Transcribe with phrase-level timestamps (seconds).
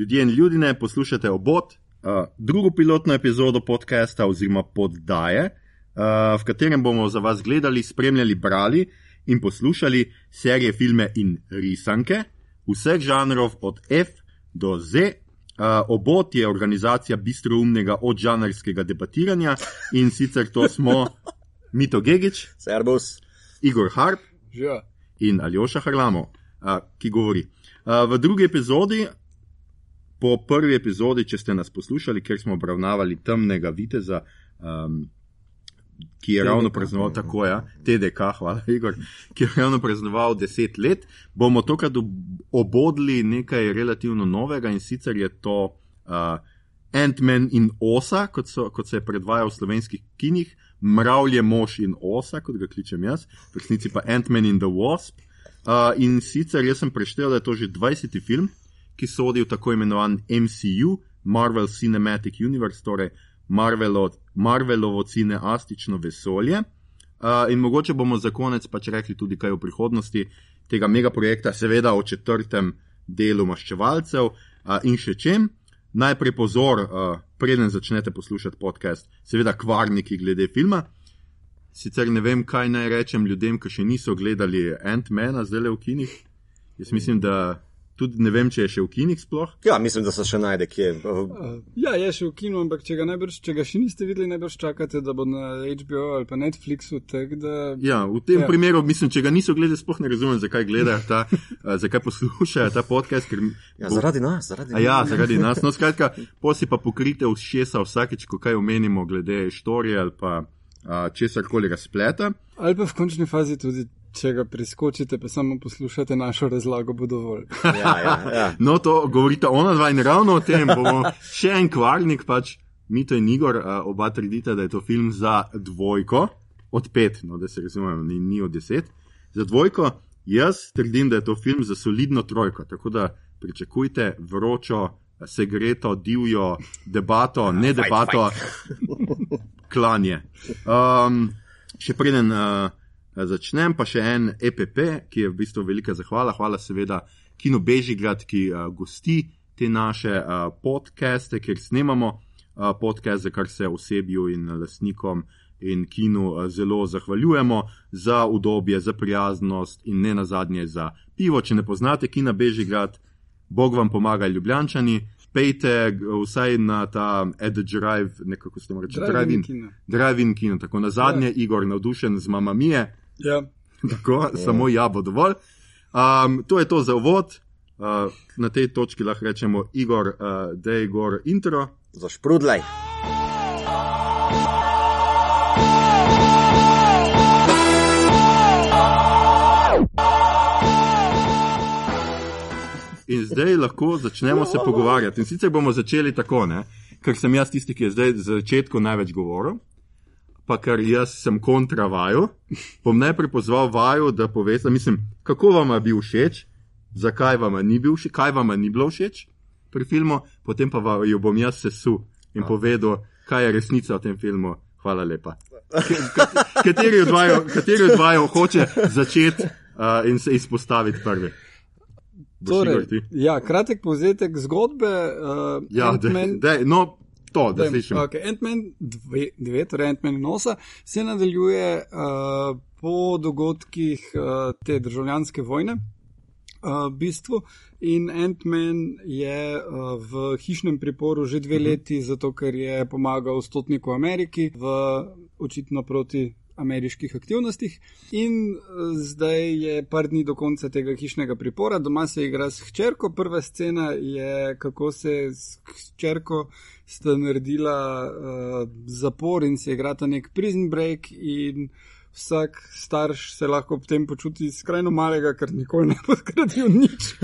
[0.00, 6.82] ljudje in ljudje, poslušate obot, uh, drugo pilotno epizodo podcasta oziroma poddaje, uh, v katerem
[6.82, 8.86] bomo za vas gledali, spremljali, brali
[9.26, 12.22] in poslušali serije, filme in risanke
[12.66, 14.08] vseh žanrov od F
[14.54, 14.98] do Z.
[15.60, 19.56] Uh, obot je organizacija bistroumnega odžanrskega debatiranja
[19.92, 21.06] in sicer to smo
[21.78, 23.20] Mito Gigič, Servus,
[23.60, 24.20] Igor Harp
[24.52, 24.80] Že.
[25.18, 27.44] in Aljoša Harlamo, uh, ki govori.
[27.84, 29.06] Uh, v drugi epizodi,
[30.20, 34.22] po prvi epizodi, če ste nas poslušali, ker smo obravnavali temnega viteza,
[34.58, 35.02] um,
[36.20, 36.48] ki je TDK.
[36.48, 38.96] ravno praznoval tako, ja, TDK, hvala, Igor,
[39.34, 45.16] ki je ravno praznoval deset let, bomo tokrat ob- obodli nekaj relativno novega in sicer
[45.16, 45.58] je to
[46.08, 46.38] uh,
[46.92, 51.92] Ant-Man in Osa, kot, so, kot se je predvajal v slovenskih kinih, Mravlje mož in
[52.00, 55.20] Osa, kot ga kličem jaz, v resnici pa Ant-Man in the Wasp.
[55.68, 58.16] Uh, in sicer jaz sem preštel, da je to že 20.
[58.24, 58.48] film,
[59.00, 63.10] ki sodi v tako imenovan MCU, Marvel Cinematic Universe, torej
[63.48, 66.60] Marvelo, Marvelovo cineastično vesolje.
[67.20, 70.24] Uh, in mogoče bomo za konec pač rekli tudi kaj o prihodnosti
[70.68, 72.72] tega megaprojekta, seveda o četrtem
[73.06, 75.48] delu maščevalcev uh, in še čem.
[75.92, 80.84] Najprej pozor, uh, preden začnete poslušati podcast, seveda kvarniki glede filma.
[81.72, 85.80] Sicer ne vem, kaj naj rečem ljudem, ki še niso gledali Ant-Mana, zdaj le v
[85.80, 86.14] kinih.
[86.80, 87.60] Jaz mislim, da
[88.00, 89.52] tudi ne vem, če je še v kinih sploh.
[89.66, 90.90] Ja, mislim, da se še najde kje.
[91.04, 94.28] Uh, ja, je še v kinu, ampak če ga, najbrž, če ga še niste videli,
[94.32, 97.02] najbrž čakate, da bo na HBO ali pa Netflixu.
[97.10, 97.74] Tak, da...
[97.84, 98.46] Ja, v tem Ja.
[98.46, 98.48] ja.
[98.48, 102.70] primeru, mislim, če ga niso gledali, sploh ne razumem, zakaj gledajo ta, uh, zakaj poslušajo
[102.72, 103.28] ta podcast.
[103.28, 103.42] Ker,
[103.82, 105.12] ja, zaradi nas, zaradi A ja, nas.
[105.12, 105.60] zaradi nas.
[105.60, 111.10] No, skratka, posi pa pokrite všesa vsakeč, ko kaj omenimo glede štorije ali pa uh,
[111.12, 112.32] česar koli razpleta.
[112.56, 117.06] Ali pa v končni fazi tudi, če ga preskočite, pa samo poslušate našo razlago, bo
[117.06, 117.46] dovolj.
[117.64, 118.48] Ja, ja, ja.
[118.58, 121.04] No, to govorita ona dva in ravno o tem bomo
[121.38, 122.56] še en kvarnik, pač
[122.90, 126.26] Mito in Igor, oba trdita, da je to film za dvojko,
[126.74, 128.90] od pet, no, da se razumemo, ni, ni od deset.
[129.34, 129.90] Za dvojko,
[130.26, 133.08] jaz trdim, da je to film za solidno trojko, tako da
[133.40, 134.88] pričakujte vročo,
[135.26, 136.56] segreto, divjo
[136.86, 138.30] debato, ne debato,
[139.72, 140.22] klanje.
[140.66, 141.28] Um,
[141.78, 142.70] še preden uh,
[143.26, 146.32] začnem, pa še en EPP, ki je v bistvu velika zahvala.
[146.36, 147.02] Hvala seveda
[147.36, 149.22] Kino Bežigrad, ki uh, gosti
[149.56, 155.24] te naše uh, podcaste, kjer snemamo uh, podcast, za kar se osebju in lastnikom
[155.60, 161.40] in kinu uh, zelo zahvaljujemo za udobje, za prijaznost in ne nazadnje za pivo.
[161.40, 162.98] Če ne poznate Kina Bežigrad,
[163.48, 165.00] Bog vam pomaga, ljubljančani.
[165.32, 169.68] Pejte vsaj na ta Ed Drive, nekako ste mu reči, Drive-in kino.
[169.86, 171.32] Drive-in kino, tako na zadnje, ja.
[171.36, 173.42] Igor navdušen z mama Mije, Ja.
[173.90, 174.36] tako, ja.
[174.44, 175.34] samo ja bo dovolj.
[175.92, 177.40] Um, to je to za uvod.
[177.78, 180.14] Uh, na tej točki lahko rečemo Igor, uh,
[180.54, 181.68] da je Igor intro.
[181.92, 182.60] Zašprudlej.
[193.06, 195.20] In zdaj lahko začnemo se pogovarjati.
[195.20, 196.64] In sicer bomo začeli tako, ne?
[197.04, 199.58] ker sem jaz tisti, ki je zdaj za začetku največ govoril,
[200.50, 202.24] pa ker jaz sem kontra vaju,
[202.82, 206.40] bom najprej pozval vaju, da poveste, mislim, kako vam je bil všeč,
[206.94, 209.28] zakaj vam ni bil všeč, kaj vam ni bilo všeč
[209.70, 212.00] pri filmu, potem pa vaju bom jaz sesul
[212.34, 214.56] in povedal, kaj je resnica o tem filmu.
[214.82, 215.36] Hvala lepa.
[216.64, 221.30] Kateri od vaju, kateri od vaju hoče začeti uh, in se izpostaviti prvi?
[222.48, 224.88] Torej, ja, kratek povzetek zgodbe.
[224.88, 226.08] Uh, Ja, da,
[226.40, 226.96] da, no,
[227.32, 227.96] to, da Dajmo, slišim.
[227.96, 235.76] Okay, Ant-Man 2, torej Ant-Man nosa, se nadaljuje uh, po dogodkih uh, te državljanske vojne.
[236.60, 237.42] Uh, bistvu.
[237.80, 243.94] In Ant-Man je uh, v hišnem priporu že dve leti, zato ker je pomagal stotniku
[243.96, 244.74] Ameriki v
[245.38, 247.78] očitno proti ameriških aktivnostih.
[248.12, 252.60] In uh, zdaj je par dni do konca tega hišnega pripora, doma se igra s
[252.68, 253.12] hčerko.
[253.16, 256.48] Prva scena je, kako se s hčerko
[256.86, 257.78] sta naredila
[258.10, 261.12] uh, zapor in se igrata nek prison break.
[261.12, 261.68] In
[262.12, 267.14] vsak starš se lahko ob tem počuti skrajno malega, ker nikoli ne bo zgradil nič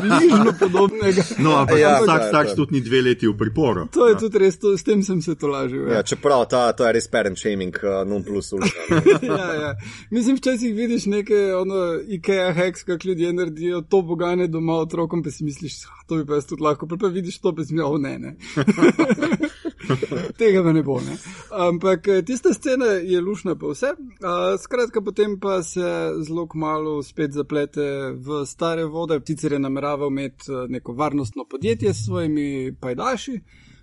[0.00, 1.22] bližno podobnega.
[1.38, 2.56] No, ampak Ja, ja, vsak starš to.
[2.56, 3.86] tudi ni dve leti v priporu.
[3.88, 5.84] To je tudi res, to, s tem sem se tolažil.
[5.86, 6.02] Ja, Ja.
[6.02, 8.72] čeprav ta, to je res parent shaming, uh, non plus ultra.
[9.22, 9.70] ja, ja.
[10.10, 15.30] Mislim, včasih vidiš neke ono, IKEA hacks, kako ljudje naredijo to bogane doma otrokom, pa
[15.30, 17.74] si misliš, "Ah, to bi pa jaz tudi lahko, pa, pa vidiš to, pa si
[17.74, 18.36] misliš, oh ne, ne.
[20.38, 21.00] Tega pa ne bo.
[21.00, 21.16] Ne?
[21.50, 23.92] Ampak eh, tista scena je lušna pa vse.
[23.96, 29.20] Uh, skratka, potem pa se zelo kmalo spet zaplete v stare vode.
[29.26, 33.40] Sicer je nameraval imeti eh, neko varnostno podjetje s svojimi pajdaši.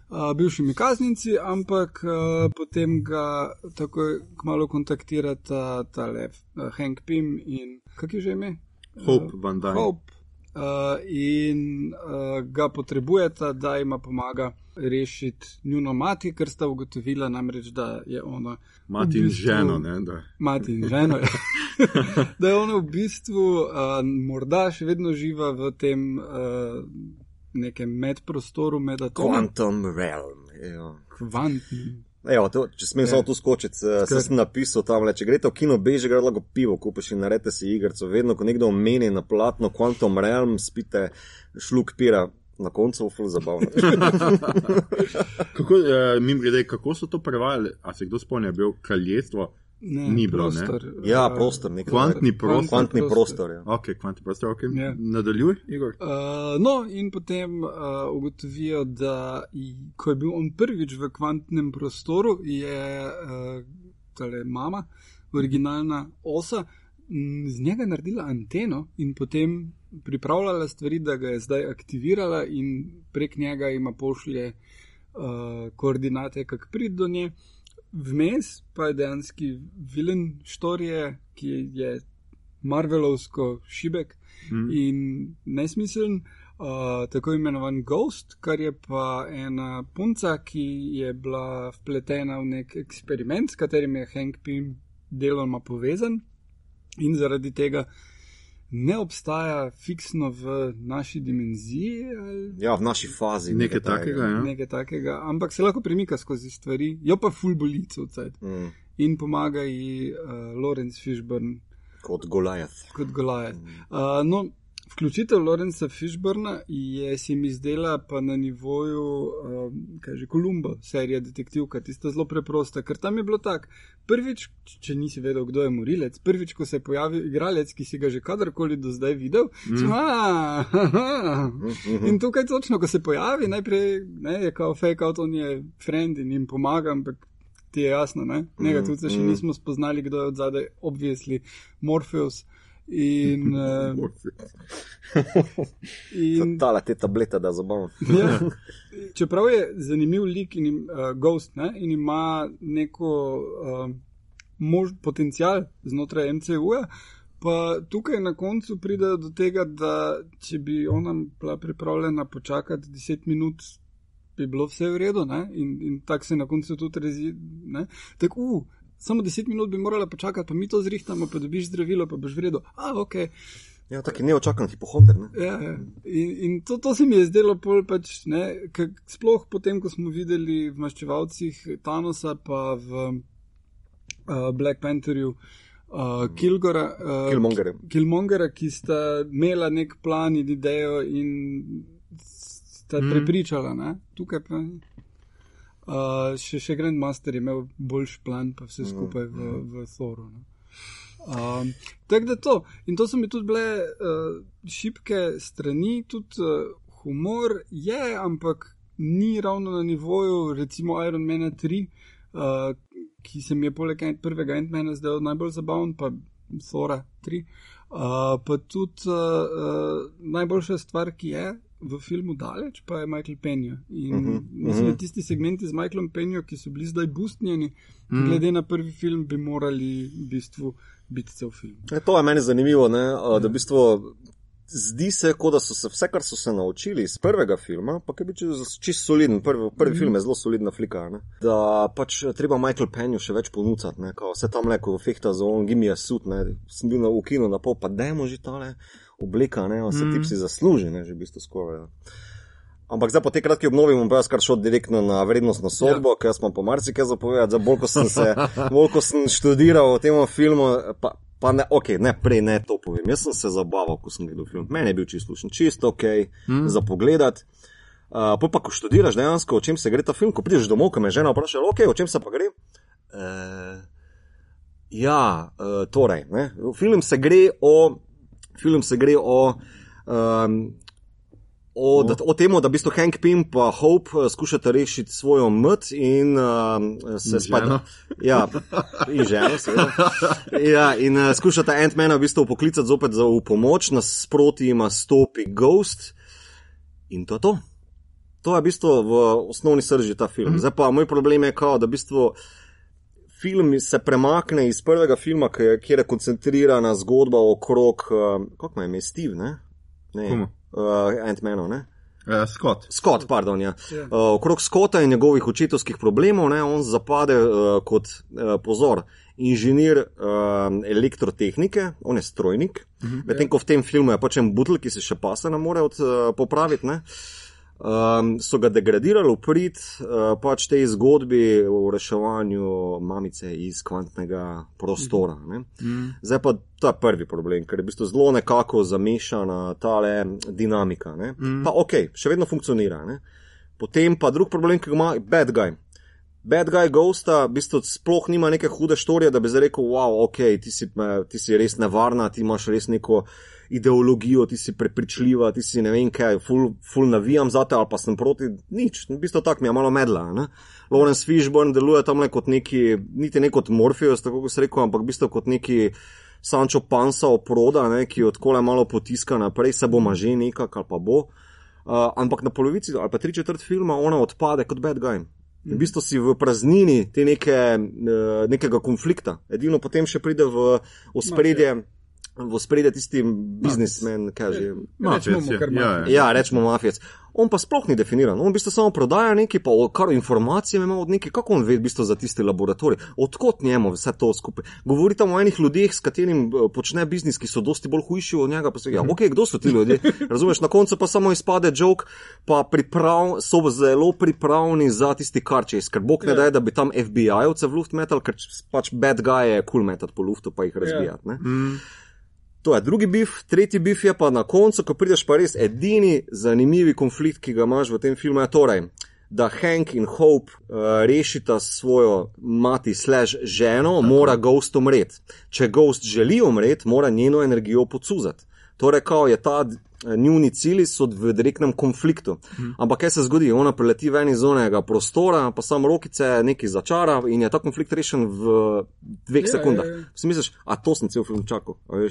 [0.09, 7.37] Uh, bivšimi kaznjenci, ampak uh, potem ga takoj kmalo kontaktirata ta lev, uh, Hank Pym
[7.45, 8.55] in kak je že ime?
[9.05, 9.77] Hope Van Dyne.
[9.77, 10.18] Hope.
[10.59, 17.65] Uh, in uh, ga potrebujeta, da jima pomaga rešiti njuno mati, ker sta ugotovila namreč,
[17.65, 18.57] da je ona.
[18.87, 19.99] Mati v in bistvu- ženo, ne?
[20.01, 20.21] Da.
[20.39, 21.17] Mati in ženo.
[21.17, 21.27] ja.
[22.39, 23.69] da je ona v bistvu uh,
[24.03, 26.83] morda še vedno živa v tem uh,
[27.53, 29.29] nekem medprostoru, med atomi.
[29.31, 30.43] Quantum realm.
[30.59, 30.91] Ja.
[31.17, 32.03] Kvantni.
[32.29, 33.09] Evo, to, če smem Ja.
[33.09, 36.21] samo tu skočiti, se Skr- sem napisal tam, le, če greste v kino, beži, gre
[36.21, 38.07] lahko pivo, kupiš in naredite si igrico.
[38.07, 41.09] Vedno, ko nekdo omeni na platno Quantum Realm, spite
[41.57, 42.27] šluk pira,
[42.59, 43.67] na koncu je ful zabavno.
[45.57, 47.71] Kako, eh, mim grede, kako so to prevajali?
[47.81, 49.53] A se kdo spomni, je bil kraljestvo?
[49.81, 50.65] Ne, Ni bilo, ne?
[50.65, 50.93] prostor.
[51.05, 51.91] ja, uh, prostor, nekaj.
[51.91, 52.67] Kvantni prostor.
[52.69, 53.15] Kvantni prostor.
[53.15, 53.63] prostor, ja.
[53.65, 54.63] Ok, kvantni prostor, ok.
[54.75, 54.95] Ja.
[54.97, 55.95] Nadaljuj, Igor.
[55.99, 56.07] Uh,
[56.59, 57.69] no, in potem uh,
[58.11, 59.43] ugotovijo, da
[59.95, 63.63] ko je bil on prvič v kvantnem prostoru, je uh,
[64.17, 64.83] tale mama,
[65.33, 66.65] originalna osa,
[67.09, 69.73] m, z njega naredila anteno in potem
[70.03, 76.67] pripravljala stvari, da ga je zdaj aktivirala in prek njega ima pošlje uh, koordinate, kako
[76.71, 77.31] priti do nje.
[77.93, 79.49] Vmes pa je dejansko
[79.95, 81.99] vilen štorije, ki je
[82.61, 84.19] Marvelovsko šibek
[84.51, 84.71] Mm.
[84.71, 86.21] in nesmiseln,
[86.59, 92.75] uh, tako imenovan Ghost, kar je pa ena punca, ki je bila vpletena v nek
[92.75, 94.75] eksperiment, s katerim je Hank Pym
[95.09, 96.21] deloma povezan
[96.97, 97.85] in zaradi tega
[98.71, 103.53] ne obstaja fiksno v naši dimenziji ali ja, v naši fazi.
[103.53, 104.41] Nekaj takega, ja.
[104.43, 108.29] nekaj takega, ampak se lahko premika skozi stvari, jo pa full bolico vcaj.
[108.41, 108.69] Mm,
[108.99, 110.29] In pomaga ji uh,
[110.63, 111.59] Lawrence Fishburne
[112.01, 112.91] kot Goliath.
[112.93, 113.57] kot Goliath.
[113.89, 114.45] Uh, no,
[114.93, 121.19] vključitev Lorenza Fishburna je se mi zdela pa na nivoju, um, kaj že, Kolumba, serija
[121.19, 123.67] detektivka, tista zelo preprosta, ker tam je bilo tako.
[124.07, 124.49] Prvič,
[124.81, 128.09] če nisi vedel, kdo je morilec, prvič, ko se je pojavil igralec, ki si ga
[128.09, 129.77] že kadarkoli do zdaj videl, mm.
[129.77, 131.51] si, "A, haha."
[132.09, 136.17] in tukaj točno, ko se pojavi, najprej ne, je kao fake out, on je friend
[136.17, 137.29] in jim pomaga, ampak
[137.71, 138.45] ti je jasno, ne?
[138.59, 139.27] Njega tudi še mm.
[139.27, 141.41] nismo spoznali, kdo je od zadaj, obvisli
[141.81, 142.45] Morpheus.
[142.91, 144.09] In, uh,
[146.13, 147.89] in Tale te tablete, da je zabavno.
[148.19, 148.39] ja,
[149.13, 153.95] čeprav je zanimiv lik in im- uh, Ghost ne, in ima neko uh,
[154.57, 156.87] mož, potencial znotraj MCU-ja,
[157.39, 163.27] pa tukaj na koncu pride do tega, da če bi ona bila pripravljena počakati 10
[163.27, 163.61] minut.
[164.37, 165.49] Bi bilo vse v redu, ne?
[165.53, 167.33] in, in tako se na koncu tudi rezi.
[167.65, 167.85] ne.
[168.17, 172.07] Tako, uh, samo 10 minut bi morala počakati, pa mi to zrihtamo, pa dobiš zdravilo,
[172.07, 172.61] pa boš v redu.
[172.75, 173.15] A, ok.
[173.89, 175.17] Ja, taki neočakan hipohonder.
[175.17, 175.29] Ne?
[175.45, 175.77] Ja, ja.
[176.03, 179.89] In, in to, to se mi je zdelo pol pač, ne, kak, sploh potem, ko
[179.89, 187.73] smo videli v maščevalcih Thanosa, pa v uh, Black Pantherju uh, Kilgora, uh, Killmongerja.
[187.89, 191.33] Killmongera, ki sta imela nek plan in idejo in
[192.21, 193.09] sta mm.
[193.09, 194.61] prepričala, ne, tukaj pa.
[195.89, 200.27] Uh, še, še Grandmaster je imel boljši plan, pa vse skupaj v, v Thoru.
[200.29, 200.43] Ne.
[201.25, 201.71] Um,
[202.07, 202.53] tako da to.
[202.85, 204.35] In to so mi tudi bile uh,
[204.69, 206.69] šibke strani, tudi uh,
[207.01, 211.81] humor je, ampak ni ravno na nivoju, recimo Iron Man 3,
[212.33, 212.75] uh,
[213.21, 216.11] ki se mi je poleg prvega Ant-Mana zdel najbolj zabaven, pa
[216.69, 217.41] Thora 3.
[217.89, 221.47] Uh, pa tudi uh, uh, najboljša stvar, ki je
[221.81, 223.77] v filmu daleč, pa je Michael Penja.
[223.89, 224.91] In uh Mhm, -huh, mislim, mhm.
[224.91, 227.73] da tisti segmenti z Michaelom Penjo, ki so bili zdaj boostnjeni,
[228.09, 228.25] mm.
[228.25, 230.73] glede na prvi film, bi morali v bistvu
[231.07, 231.77] biti cel film.
[231.91, 233.05] E, to je meni zanimivo, ne,
[233.41, 234.15] da v bistvu
[234.69, 238.13] zdi se, kot da so se vse, kar so se naučili iz prvega filma, pa
[238.13, 238.35] ki je bil
[238.79, 243.19] čist, soliden, prvi, prvi film je zelo solidna flika, ne, da pač treba Michael Penju
[243.19, 246.89] še več kao, vse tam le, ko fehta za on, gimi je sud, ne, sem
[246.89, 248.75] bil na v kinu na pol, pa dajmo že tale
[249.21, 250.15] obleka, ne, vse mm.
[250.15, 251.85] tip si zasluži, ne, že v bistvu skoraj.
[251.85, 252.17] Ne.
[252.89, 256.15] Ampak zdaj po tej kratki obnovi bom pa jaz kar šel direktno na vrednostno sodbo,
[256.15, 256.19] ja.
[256.25, 258.33] ker imam pa marsikaj zapovedati, za bolj ko sem se,
[258.73, 262.79] bolj ko sem študiral o tem filmu, pa, pa ne, ok, ne prej ne to
[262.81, 263.05] povem.
[263.13, 264.65] Jaz sem se zabaval, ko sem gledal film.
[264.73, 266.07] Meni je bil čisto slušen, čisto ok,
[266.49, 266.65] mm.
[266.65, 267.45] za pogledat.
[268.09, 270.89] Uh, pa, pa ko študiraš dejansko, o čem se gre ta film, ko prideš domov,
[270.89, 272.49] ko me žena vprašala, ok, o čem se pa gre.
[273.13, 273.85] Uh,
[274.89, 278.01] ja, uh, torej, ne, film se gre o,
[278.61, 279.53] film se gre o,
[280.05, 280.59] um,
[281.81, 285.49] O, da, o tem, da v bistvu Hank Pym in Hope uh, skušata rešiti svojo
[285.49, 286.81] mt in uh,
[287.17, 287.79] se spada.
[288.21, 288.47] Ja,
[289.07, 289.87] in ženo, seveda.
[290.59, 296.13] Ja, in uh, skušata Ant-Mana v bistvu poklicati zopet za pomoč, nasproti ima stopi Ghost
[297.09, 297.57] in to je to.
[298.41, 299.11] To je v bistvu v
[299.47, 300.55] osnovni srži ta film.
[300.55, 300.59] Mm.
[300.59, 302.33] Zdaj pa moj problem je, kao, da v bistvu
[303.41, 309.01] film se premakne iz prvega filma, kjer je koncentrirana zgodba okrog, uh, kako naj me
[309.01, 309.57] Steve, ne?
[310.13, 310.49] ne uh,
[311.23, 311.69] Ant-Manu.
[311.69, 312.85] Uh, Scott.
[312.89, 313.61] Scott, pardon.
[313.61, 313.73] Ja.
[313.91, 313.97] Yeah.
[313.97, 314.03] Ja.
[314.03, 319.01] Uh, okrog Scotta in njegovih očetovskih problemov, ne, on zapade uh, kot uh, pozor,
[319.37, 320.05] inženir uh,
[320.85, 323.49] elektrotehnike, on je strojnik, uh -huh, medtem yeah.
[323.49, 325.99] ko v tem filmu je pač en butl, ki se še pasa ne more od,
[325.99, 326.87] uh, popraviti.
[326.87, 327.01] Ne
[327.79, 334.65] um, so ga degradirali v prid uh, pač tej zgodbi o reševanju mamice iz kvantnega
[334.77, 335.35] prostora.
[335.35, 336.19] Mm.
[336.21, 339.99] Zdaj pa ta prvi problem, ker je v bistvu zelo nekako zamešana ta
[340.47, 341.15] dinamika.
[341.15, 341.61] Mm.
[341.63, 343.03] Pa ok, še vedno funkcionira.
[343.07, 343.19] Ne?
[343.79, 345.75] Potem pa drug problem, ki ga ima bad guy.
[346.43, 350.23] Bad guy Ghosta v bistvu sploh nima neke hude štorije, da bi zdaj rekel, wow,
[350.23, 350.87] ok, ti si,
[351.29, 353.25] ti si res nevarna, ti imaš res neko
[353.69, 357.87] ideologijo, ti si prepričljiva, ti si ne vem kaj, full, full navijam za te ali
[357.89, 360.23] pa sem proti, nič, v bistvu tak mi je malo medla.
[360.33, 360.47] Ne?
[360.89, 364.83] Lawrence Fishburne deluje tam le kot neki, niti ne kot Morpheus, tako kot se rekel,
[364.87, 365.91] ampak v bistvu kot neki
[366.41, 368.05] Sancho Pansa oproda, ne?
[368.09, 371.27] ki odkole malo potiska naprej, se bo maže nekak ali pa bo.
[371.89, 375.21] Uh, ampak na polovici ali pa tri četrt filma ona odpade kot bad guy.
[375.65, 379.37] V bistvu si v praznini te neke, uh, nekega konflikta.
[379.49, 380.79] Edino potem še pride v
[381.13, 381.75] ospredje.
[381.75, 381.98] No,
[382.39, 383.23] v spredje tisti
[383.61, 384.75] biznismen, kaj že.
[384.99, 385.59] Mafijec, ja.
[385.71, 386.05] Ja, ja.
[386.07, 386.99] ja, rečemo mafijec.
[387.33, 390.97] On pa sploh ni definiran, on v bistvu samo prodaja nekaj, pa kar informacije ima
[390.99, 394.65] od nekaj, kako on ve v bistvu za tisti laboratorij, odkot njemu vse to skupaj.
[394.85, 398.41] Govori tam o enih ljudeh, s katerim eh, počne biznis, ki so dosti bolj hujši
[398.41, 399.99] od njega, pa se ja, ok, kdo so ti ljudje?
[400.33, 402.09] Razumeš, na koncu pa samo izpade joke,
[402.45, 406.35] pa priprav, so zelo pripravni za tisti karčes, ker bog ne ja.
[406.35, 408.35] da, da bi tam FBI-ovce v luft metal, ker
[408.71, 411.29] pač bad guy je cool metat po luftu, pa jih razbijati.
[411.29, 411.37] Ja.
[412.61, 416.23] To je drugi bif, tretji bif je pa na koncu, ko prideš pa res edini
[416.31, 418.81] zanimivi konflikt, ki ga imaš v tem filmu, je torej,
[419.29, 425.21] da Hank in Hope uh, rešita svojo mati slaž ženo, mora Ghost umreti.
[425.49, 428.48] Če Ghost želi umreti, mora njeno energijo pocuzati.
[428.79, 429.65] Torej, kao je ta
[430.07, 432.37] Eh, njuni cilji so v direktnem konfliktu.
[432.55, 432.75] Hmm.
[432.77, 433.51] Ampak kaj se zgodi?
[433.51, 437.93] Ona preleti ven iz onega prostora, pa samo rokice nekaj začara in je ta konflikt
[437.93, 438.53] rešen v
[439.27, 439.85] dveh ja, sekundah.
[439.85, 440.03] Ja, ja.
[440.15, 441.75] Si misliš, a to sem cel film čakal?
[441.87, 442.07] Tako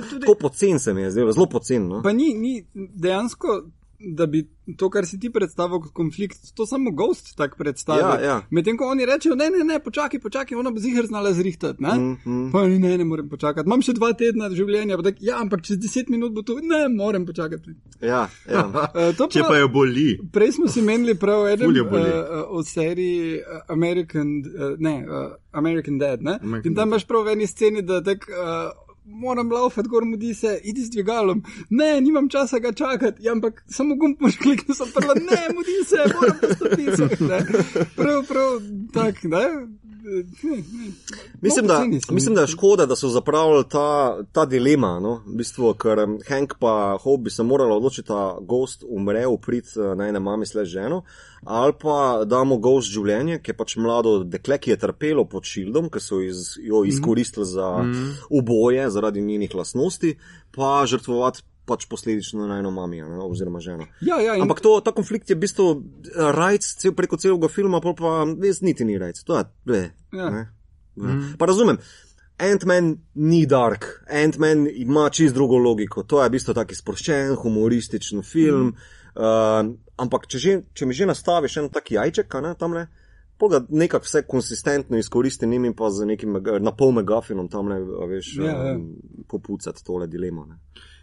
[0.00, 0.20] tudi...
[0.24, 1.88] tako pocen se mi je zdelo, zelo pocen.
[1.88, 2.00] No?
[2.02, 3.60] Pa ni, ni dejansko
[3.98, 4.46] da bi
[4.78, 8.20] to, kar si ti predstavil kot konflikt, to samo Ghost tako predstavlja.
[8.20, 8.36] Ja, ja.
[8.50, 11.82] Medtem ko oni rečejo, ne, ne, ne, počakaj, počakaj, ona bo ziger znala zrihtati.
[11.82, 11.94] Ne?
[11.94, 12.52] Mm, mm.
[12.52, 13.66] Pa ne, ne morem počakati.
[13.66, 17.26] Imam še dva tedna življenja, tak, ja, ampak čez deset minut bo to, ne, morem
[17.26, 17.74] počakati.
[18.00, 18.66] Ja, ja.
[18.70, 20.10] uh, pa, Če pa jo boli.
[20.32, 26.22] Prej smo si menili prav eden uh, od seriji American, uh, ne, uh, American Dead.
[26.22, 26.38] Ne?
[26.42, 28.30] American In tam imaš prav v eni sceni, da tak.
[28.30, 31.42] Uh, moram laufati, gor mudi se, idi z dvigalom.
[31.70, 35.78] Ne, nimam časa ga čakati, ja, ampak samo gumb moš klikniti, sem prva, ne, mudi
[35.86, 36.86] se, moram postopiti.
[37.96, 38.60] Prav, prav,
[38.92, 39.44] tak, ne.
[41.40, 45.22] Mislim, da, mislim, da je škoda, da so zapravili ta, ta dilema, no?
[45.26, 49.72] v bistvu, ker Hank pa Hope bi se morala odločiti, da gost umre v prid
[49.76, 51.02] eh, na ene mami sled ženo,
[51.44, 55.90] ali pa damo gost življenje, ki je pač mlado dekle, ki je trpelo pod šildom,
[55.90, 56.88] ki so iz, jo mhm.
[56.94, 58.10] izkoristili za mhm.
[58.30, 60.16] uboje zaradi njenih lasnosti,
[60.54, 63.86] pa žrtvovati pač posledično na eno mamijo, ne, oziroma ženo.
[64.00, 64.46] Ja, ja, in...
[64.46, 68.18] Ampak to, ta konflikt je v bistvu eh, rajc cel, preko celega filma, pa pa
[68.32, 69.22] res niti ni rajc.
[69.28, 69.82] To je, ble,
[70.16, 70.30] ja.
[70.34, 70.44] ne.
[70.98, 71.34] Mm.
[71.38, 71.80] Pa razumem.
[72.38, 73.84] Ant-Man ni dark,
[74.14, 76.04] Ant-Man ima čist drugo logiko.
[76.06, 78.70] To je v bistvu taki sproščen, humorističen film.
[78.70, 78.94] Mm.
[79.18, 82.84] Uh, ampak če, že, če mi že nastaviš en taki jajček, ne, tam le,
[83.38, 87.80] pogled nekako vse konsistentno izkoristi njim in pa z nekim na pol megafinom tam le,
[88.12, 88.76] veš, ja, ja.
[88.76, 88.92] Um,
[89.30, 90.46] popucati tole dilemo.
[90.46, 90.60] Ne.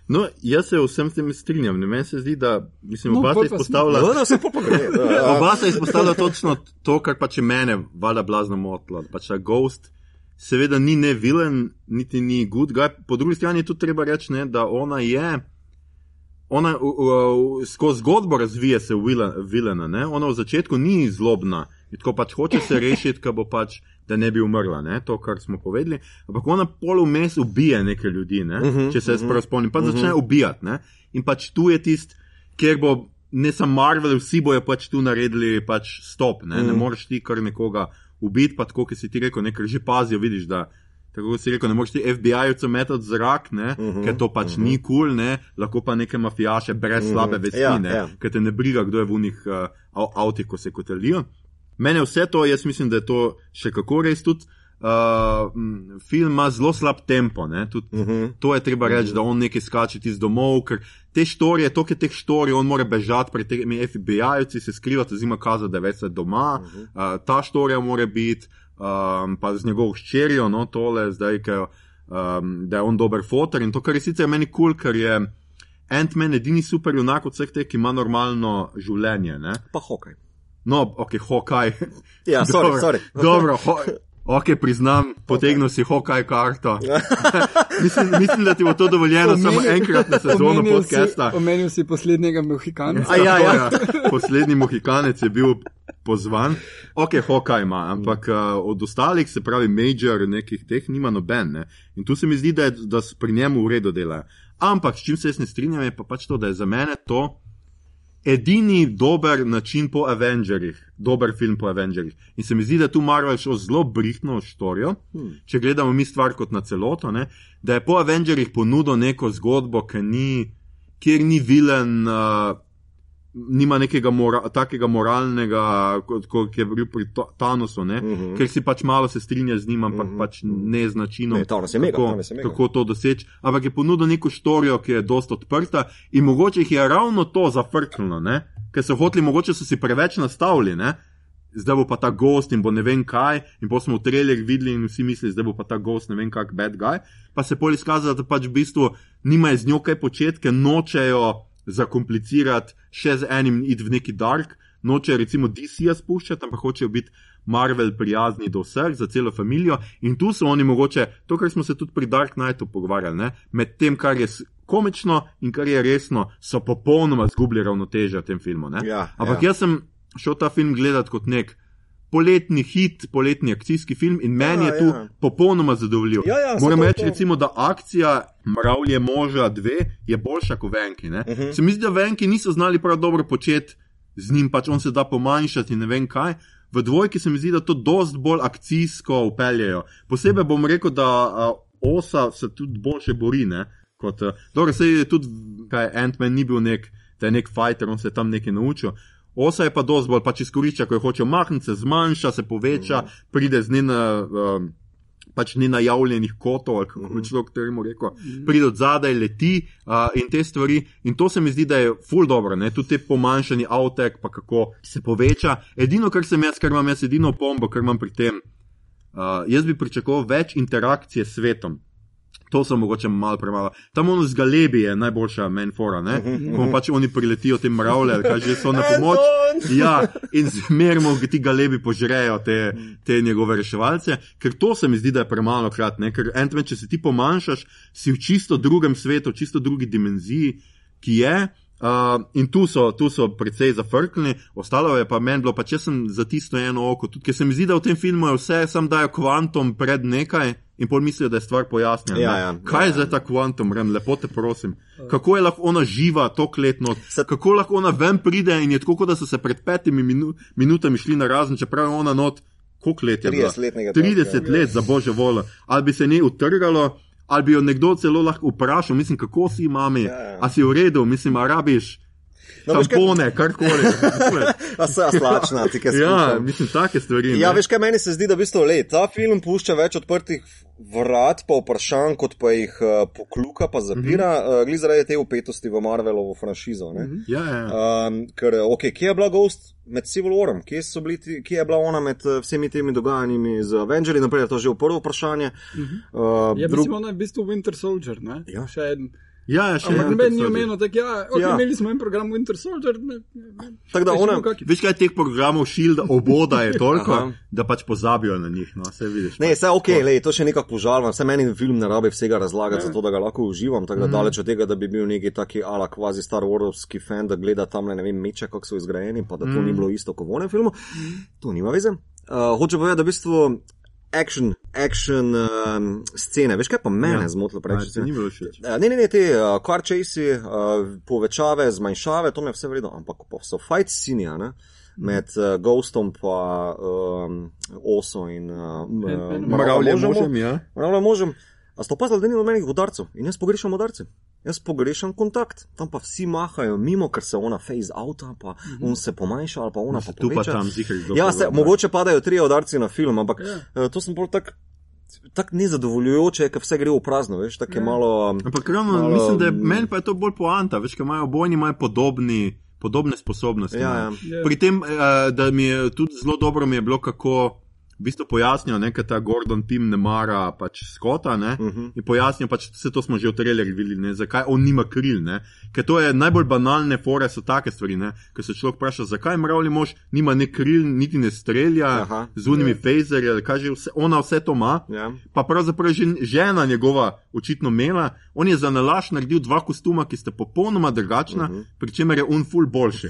[0.07, 1.79] No, jaz se vsem tem strinjam.
[1.79, 4.01] Meni se zdi, da mislim, no, oba sta izpostavila.
[4.01, 4.37] No, se
[5.37, 9.03] oba sta izpostavila točno to, kar pač mene vada blazno motlo.
[9.11, 9.91] Pač ta ghost
[10.37, 12.89] seveda ni ne vilen, niti ni good guy.
[13.07, 15.39] Po drugi strani je tudi treba reči, ne, da ona je.
[16.49, 16.75] Ona
[17.65, 18.93] skozi zgodbo razvija se
[19.49, 21.65] vilena, ona v začetku ni zlobna,
[21.97, 24.99] tako pač hoče se rešiti, ko bo pač da ne bi umrla, ne?
[25.05, 25.99] to, kar smo povedali.
[26.27, 28.57] Ampak ona polumest ubije nekaj ljudi, ne?
[28.61, 29.27] uh mhm, -huh, če se uh -huh.
[29.27, 29.91] prav spomnim, pa uh -huh.
[29.91, 30.17] začne mhm.
[30.17, 30.65] ubijati.
[30.65, 30.79] Ne?
[31.13, 32.15] In pač tu je tist,
[32.55, 36.43] kjer bo ne samo Marvel, vsi bojo pač tu naredili pač stop.
[36.43, 36.67] Ne, uh -huh.
[36.67, 37.87] ne moreš ti kar nekoga
[38.21, 40.69] ubiti, pa tako, ki si ti rekel, nekaj že pazijo, vidiš, da
[41.15, 44.27] tako kot si rekel, ne moreš ti FBI-jevcev metati zrak, ne, uh -huh, ker to
[44.33, 44.63] pač uh -huh.
[44.63, 47.13] ni kul, cool, lahko pa neke mafijaše brez uh -huh.
[47.13, 48.07] slabe vesti, ja, ja.
[48.19, 51.23] ker te ne briga, kdo je v unih uh, avtih, ko se kotelijo.
[51.77, 53.21] Mene vse to, jaz mislim, da je to
[53.53, 54.45] še kako res tudi.
[54.85, 55.53] Uh,
[56.03, 57.47] film ima zelo slab tempo.
[57.71, 58.33] Tud, uh -huh.
[58.39, 60.79] To je treba reči, da on nekaj skače iz domov, ker
[61.13, 65.37] te štorije, to je teh štorij, on mora bežati pred temi FBI-jevci, se skrivati, zima
[65.37, 66.59] kaza, da je več doma.
[66.61, 67.15] Uh -huh.
[67.15, 71.65] uh, ta štorija mora biti, um, pa z njegovo ščerijo, no tole, zdaj, ker,
[72.07, 73.61] um, da je on dober fotor.
[73.61, 75.31] In to, kar je sicer meni kul, cool, ker je
[75.89, 79.39] Ant-Man edini super junak od vseh teh, ki ima normalno življenje.
[79.39, 79.53] Ne?
[79.71, 80.24] Pa hokaj.
[80.65, 81.71] No, ok, hokaj.
[82.25, 82.99] Ja, sorry, sorry.
[83.13, 83.77] Dobro, ho
[84.25, 86.79] Ok, priznam, potegnil si hokaj karto.
[87.83, 91.31] mislim, mislim, da ti bo to dovoljeno omenil, samo enkrat na sezono podcasta.
[91.35, 93.15] Omenil si poslednjega Mohikanca.
[93.15, 93.69] Ja, ja, ja.
[94.09, 95.53] Poslednji Mohikanec je bil
[96.03, 96.55] pozvan.
[96.95, 101.51] Ok, hokaj ima, ampak uh, od ostalih, se pravi, major nekih teh, nima noben.
[101.51, 101.67] Ne?
[101.95, 104.23] In tu se mi zdi, da, je, da pri njemu v redu dela.
[104.57, 106.95] Ampak, s čim se jaz ne strinjam, je pa pač to, da je za mene
[107.07, 107.41] to
[108.25, 112.15] edini dober način po Avengerjih, dober film po Avengerjih.
[112.37, 115.31] In se mi zdi, da tu Marvel šel zelo brihtno štorijo, hmm.
[115.45, 117.27] če gledamo mi stvar kot na celoto, ne,
[117.61, 120.51] da je po Avengerjih ponudil neko zgodbo, ni,
[120.99, 122.07] kjer ni vilen.
[122.07, 122.64] Uh,
[123.35, 125.61] nima nekega mora, takega moralnega,
[126.07, 127.05] kot, kot je bil pri
[127.37, 128.05] Thanosu, uh mhm.
[128.05, 128.37] -huh.
[128.37, 130.15] ker si pač malo se strinja z njim, ampak uh mhm.
[130.15, 130.25] -huh.
[130.25, 131.45] pač ne z načinom, ne,
[131.91, 133.25] kako, kako to doseči.
[133.41, 137.49] Ampak je ponudil neko štorijo, ki je dosta odprta in mogoče jih je ravno to
[137.49, 138.21] zafrknilo,
[138.71, 140.75] ker so hoteli, mogoče so si preveč nastavili.
[140.75, 140.93] Ne?
[141.55, 144.45] Zdaj bo pa ta gost in bo ne vem kaj, in pa smo v trailerju
[144.45, 146.99] videli in vsi mislijo, da bo pa ta gost ne vem kak bad guy.
[147.33, 148.89] Pa se pol izkazalo, da pač v bistvu
[149.23, 151.33] nimajo z njo kaj početi, ker nočejo
[151.65, 157.11] zakomplicirati še z enim id v neki dark, noče recimo DC-ja spuščati, ampak hočejo biti
[157.45, 159.77] Marvel prijazni do vseh, za celo družino.
[160.01, 163.31] In tu so oni mogoče, to, kar smo se tudi pri Dark Knightu pogovarjali, ne?
[163.51, 164.27] med tem, kar je
[164.65, 168.71] komično in kar je resno, so popolnoma zgubili ravnoteže v tem filmu.
[168.83, 169.49] Ja, ampak ja.
[169.49, 169.81] jaz sem
[170.17, 171.57] šel ta film gledati kot nek
[172.15, 175.07] poletni hit, poletni akcijski film in meni ja, je tu ja.
[175.19, 176.21] popolnoma zadovoljiv.
[176.25, 181.09] Ja, ja, Moram reči, recimo, da akcija Mravlje moža 2 je boljša kot Venki.
[181.09, 181.41] Uh mhm.
[181.41, 181.55] -huh.
[181.55, 183.75] Se mi zdi, da Venki niso znali prav dobro početi
[184.15, 186.33] z njim, pač on se da pomanjšati in ne vem kaj.
[186.71, 189.83] V dvojki se mi zdi, da to dost bolj akcijsko upeljejo.
[190.07, 193.45] Posebej bom rekel, da uh, osa se tudi boljše bori.
[193.45, 193.65] Ne?
[193.97, 195.27] Kot, uh, dobro, se je tudi,
[195.69, 198.91] kaj Ant-Man ni bil nek, da je nek fighter, on se je tam nekaj naučil.
[199.35, 203.01] Osa je pa dosti bolj pač izkorišča, ko je hoče mahniti, se zmanjša, se poveča,
[203.01, 203.29] mm.
[203.31, 204.01] pride z njena.
[204.31, 204.73] Um,
[205.35, 207.23] Pač ni najavljenih kotov, ali kako bi mhm.
[207.27, 208.45] človek temu rekel, mhm.
[208.47, 210.77] pride od zadaj, leti uh, in te stvari.
[211.03, 212.69] In to se mi zdi, da je ful dobro, ne?
[212.71, 215.57] tudi te pomanjšani avtek, pa kako se poveča.
[215.75, 219.67] Edino, kar sem jaz, kar imam jaz, edino pombo, kar imam pri tem, uh, jaz
[219.67, 221.81] bi pričakoval več interakcije s svetom.
[222.49, 223.69] To so mogoče malo premalo.
[223.93, 226.21] Tam ono z Galebi je najboljša menfora, ne?
[226.55, 229.19] Ko pač oni priletijo te mravlje, kaj že so na pomoč.
[229.71, 230.03] Ja,
[230.35, 235.23] in zmerno ti Galebi požrejo te, te njegove reševalce, ker to se mi zdi, da
[235.23, 236.11] je premalo krat, ne?
[236.13, 240.57] Ker entmen, če se ti pomanjšaš, si v čisto drugem svetu, v čisto drugi dimenziji,
[240.99, 241.35] ki je.
[241.75, 245.79] Uh, in tu so, tu so precej zafrknili, ostalo je pa meni bilo, pa če
[245.79, 248.37] sem za tisto eno oko, tudi ker se mi zdi, da v tem filmu je
[248.37, 252.19] vse, sam dajo kvantom pred nekaj in pol mislijo, da je stvar pojasnjena.
[252.19, 254.75] Ja, ja, Kaj ja, je zdaj ta kvantum, rem, lepo te prosim.
[255.11, 259.05] Kako je lahko ona živa to kletno, kako lahko ona ven pride in je tako,
[259.05, 262.41] da so se pred petimi minu, minutami šli na razen, čeprav je ona not,
[262.79, 263.95] koliko let je 30 let.
[263.95, 265.43] 30 let, za božjo voljo.
[265.65, 269.67] Ali bi se ne utrgalo, ali bi jo nekdo celo lahko vprašal, mislim, kako si
[269.67, 270.37] mami, ja, ja.
[270.41, 272.04] a si v redu, mislim, arabiš.
[272.65, 273.91] No, Tampone, kar koli.
[274.81, 275.99] A se aslačna, ti kaj se.
[275.99, 277.39] Ja, mislim, take stvari.
[277.39, 280.41] Ja, veš kaj meni se zdi, da v bistvu le, ta film pušča več odprtih
[280.77, 284.59] vrat, pa vprašanj, kot pa jih uh, pokluka, pa zapira, mm -hmm.
[284.59, 286.93] uh, glede zaradi te upetosti v Marvelovo franšizo.
[286.93, 287.23] Mm -hmm.
[287.27, 288.07] Ja, ja.
[288.07, 291.77] Um, ker, ok, kje je bila Ghost med Civil Warom, kje, bili, kje je bila
[291.77, 295.51] ona med uh, vsemi temi dogajanji z Avengers, naprej, to je že v prvo vprašanje.
[295.75, 296.19] Mm -hmm.
[296.19, 296.79] uh, ja, drug...
[296.79, 298.43] mislim, ona je v bistvu Winter Soldier, ne?
[298.47, 298.67] Ja.
[298.67, 299.09] Še en.
[299.45, 299.91] Ja, ja, še.
[299.93, 301.51] Ampak meni je omenil, da ja, okay, ja.
[301.53, 302.97] imeli smo en program Winter Soldier.
[303.93, 307.19] Tako da ona, veš kaj teh programov Shield oboda je toliko,
[307.53, 308.71] da pač pozabijo na njih.
[308.79, 309.37] No, se vidiš.
[309.43, 311.13] Ne, vse ok, lej, to še nekako požalvam.
[311.13, 313.85] Vse meni film ne rabi vsega razlagati, zato da ga lahko uživam.
[313.85, 314.17] Tako da mm.
[314.17, 317.69] daleč od tega, da bi bil neki taki ala kvazi Star Warski fan, da gleda
[317.69, 319.69] tam ne vem meče, kako so izgrajeni, pa da to mm.
[319.69, 320.73] ni bilo isto kot v onem filmu.
[320.73, 321.23] Mm.
[321.45, 321.93] To nima veze.
[322.25, 323.45] Uh, hoče povedati, da v bistvu
[324.21, 326.55] action action um, scene.
[326.57, 327.21] Veš kaj pa mene Ja.
[327.27, 327.29] ja.
[327.29, 327.91] zmotilo preveč?
[327.93, 328.59] ti ni bilo všeč.
[328.63, 332.67] Uh, ne, ne, ne, te uh, car chasey, uh, povečave, zmanjšave, to mi je vse
[332.71, 334.53] vredno, ampak pa so fight scenija, ne?
[334.97, 336.37] Med uh, Ghostom pa
[336.79, 337.51] um,
[337.83, 339.49] Oso in uh, Ant-Manom.
[339.51, 340.35] Mravlje možem.
[340.35, 340.59] ja.
[340.75, 341.33] Mravlje možem.
[341.77, 344.05] A sto pa da ni nobenih udarcev in jaz pogrešam udarce.
[344.43, 345.67] Jaz pogrešam kontakt.
[345.75, 348.89] Tam pa vsi mahajo mimo, ker se ona phase outa, pa mm -hmm.
[348.89, 350.51] on se pomanjša ali pa ona pa Tu pa poveča.
[350.51, 351.15] tam zihar kdo.
[351.15, 353.81] Ja, se, mogoče padajo tri udarci na film, ampak Ja.
[353.81, 353.89] ja.
[353.89, 354.57] to sem bolj tak,
[355.33, 357.85] tak nezadovoljujoče, ker vse gre v prazno, veš, tako je Ja.
[357.85, 358.29] malo.
[358.29, 359.67] Ampak ravno Malo, mislim, da je mm.
[359.67, 363.77] meni pa je to bolj poanta, veš, ker imajo obojni imajo podobni, podobne sposobnosti.
[363.77, 364.11] Ja, ja.
[364.45, 367.61] Pri tem, eh, da mi je tudi zelo dobro mi je bilo, kako
[367.99, 371.91] v bistvu pojasnijo, ne, ta Gordon Pim ne mara pač skota, ne, Uh -huh.
[371.95, 375.21] in pojasnijo pač, vse to smo že v trailerju videli, ne, zakaj on nima kril,
[375.23, 375.39] ne,
[375.73, 379.37] ker to je najbolj banalne fore so take stvari, ne, ker se človek vpraša, zakaj
[379.37, 382.27] mravlji mož nima ne kril, niti ne strelja Aha.
[382.35, 382.75] z unimi Ja.
[382.75, 385.11] fejzerji, ali kaj že vse, ona vse to ima Ja.
[385.33, 390.17] pa pravzaprav že žena njegova očitno imela, on je za nalaš naredil dva kostuma, ki
[390.17, 391.59] sta popolnoma drugačna, uh Mhm.
[391.59, 391.65] -huh.
[391.79, 393.07] pri čemer je on ful boljši.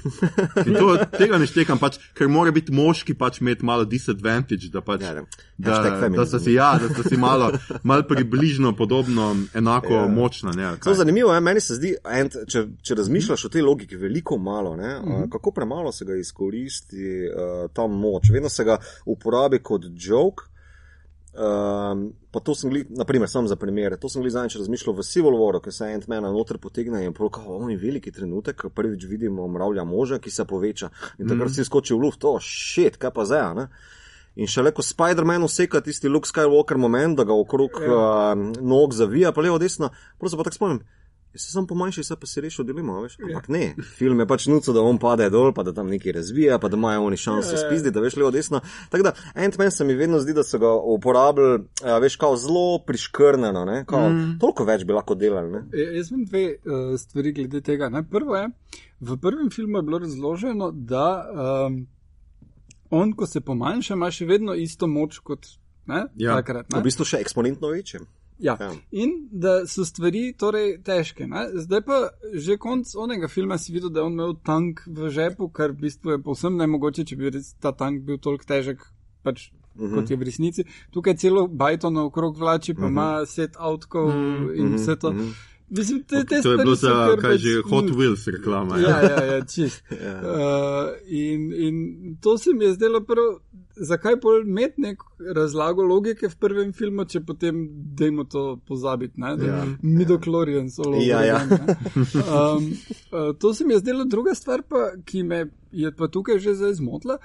[0.66, 4.82] In to, tega ne štekam, pač, ker mora biti moški pač imeti malo disadvantage, da
[4.82, 5.00] pač.
[5.00, 5.24] Ja, ja.
[5.58, 5.76] Da,
[6.10, 7.50] da, sta si, ja, da sta si malo,
[7.82, 10.00] malo približno podobno, enako Ja.
[10.00, 10.08] ja.
[10.10, 10.52] močna.
[10.52, 10.74] Ne.
[10.78, 14.76] Zelo zanimivo je, meni se zdi, ent, če, če razmišljaš o tej logiki, veliko malo,
[14.76, 15.14] ne, Mhm.
[15.14, 18.28] uh, kako premalo se ga izkoristi uh, ta moč.
[18.30, 20.52] Vedno se ga uporabi kot joke.
[21.36, 25.02] Um, pa to sem, gli, naprimer, sam za primer, to sem gledal zadnjič razmišljal v
[25.04, 28.70] Civil Waru, ki se Ant-Mana noter potegne in prav, kao, on je veliki trenutek, ko
[28.70, 31.54] prvič vidimo mravlja moža, ki se poveča in takrat Mhm.
[31.54, 33.66] si skoči v luft, to šit, kaj pa zdaj, ne?
[34.36, 38.34] In šele ko Spider-Man useka tisti Luke Skywalker moment, da ga okrog Ja.
[38.36, 40.80] uh, nog zavija, pa levo, desno, prav se pa tako spomnim.
[41.36, 43.18] Se sem pomanjši, se pa si rešil dilema, veš?
[43.20, 46.56] Ampak ne, film je pač nuco, da on pade dol, pa da tam nekaj razvija,
[46.58, 47.66] pa da imajo oni šanso Ja, ja.
[47.66, 48.60] spizdi, da veš levo, desno.
[48.88, 51.58] Tako da Ant-Man se mi vedno zdi, da so ga uporabljali,
[52.00, 53.84] veš, kao zelo priškrneno, ne?
[53.84, 54.38] Kao, mm.
[54.40, 55.64] Toliko več bi lahko delali, ne?
[55.76, 57.88] E, Jaz imam dve uh, stvari glede tega.
[57.92, 58.00] Ne?
[58.08, 58.48] Prvo je,
[59.00, 61.04] v prvem filmu je bilo razloženo, da
[61.68, 61.82] um,
[62.90, 65.46] on, ko se pomanjša, ima še vedno isto moč kot
[65.86, 66.06] ne?
[66.16, 66.34] Ja.
[66.34, 66.66] takrat.
[66.66, 66.82] V Ne?
[66.82, 68.00] bistvu še eksponentno večje.
[68.38, 68.56] Ja.
[68.60, 68.68] Ja.
[68.92, 71.26] In da so stvari torej težke.
[71.26, 71.46] Ne?
[71.56, 71.98] Zdaj pa
[72.34, 75.80] že konc onega filma si videl, da je on imel tank v žepu, kar v
[75.80, 78.84] bistvu je povsem nemogoče, če bi res ta tank bil toliko težek.
[79.22, 79.92] Pač Mhm.
[79.94, 80.62] Kot je v resnici.
[80.90, 84.08] Tukaj celo bajto naokrog vlači, pa ima set avtkov
[84.54, 85.12] in Mhm, vse to.
[85.12, 85.32] mhm.
[85.68, 88.78] Mislim, te, te to je bilo za kaj pač, že Hot mm, Wheels reklama.
[88.78, 89.82] Ja, ja, ja, čist.
[90.06, 90.14] Ja.
[90.22, 91.76] Uh, in, in
[92.22, 93.40] to se mi je zdelo prvo,
[93.76, 95.02] zakaj bolj imeti nek
[95.34, 97.64] razlago logike v prvem filmu, če potem
[97.98, 99.34] dajmo to pozabiti, ne?
[99.42, 99.64] Ja.
[99.82, 101.02] Midoklorian so logo.
[101.02, 101.42] Ja, ja.
[101.42, 102.70] Um,
[103.10, 106.54] uh, to se mi je zdelo druga stvar, pa, ki me je pa tukaj že
[106.54, 107.18] zdaj zmotila.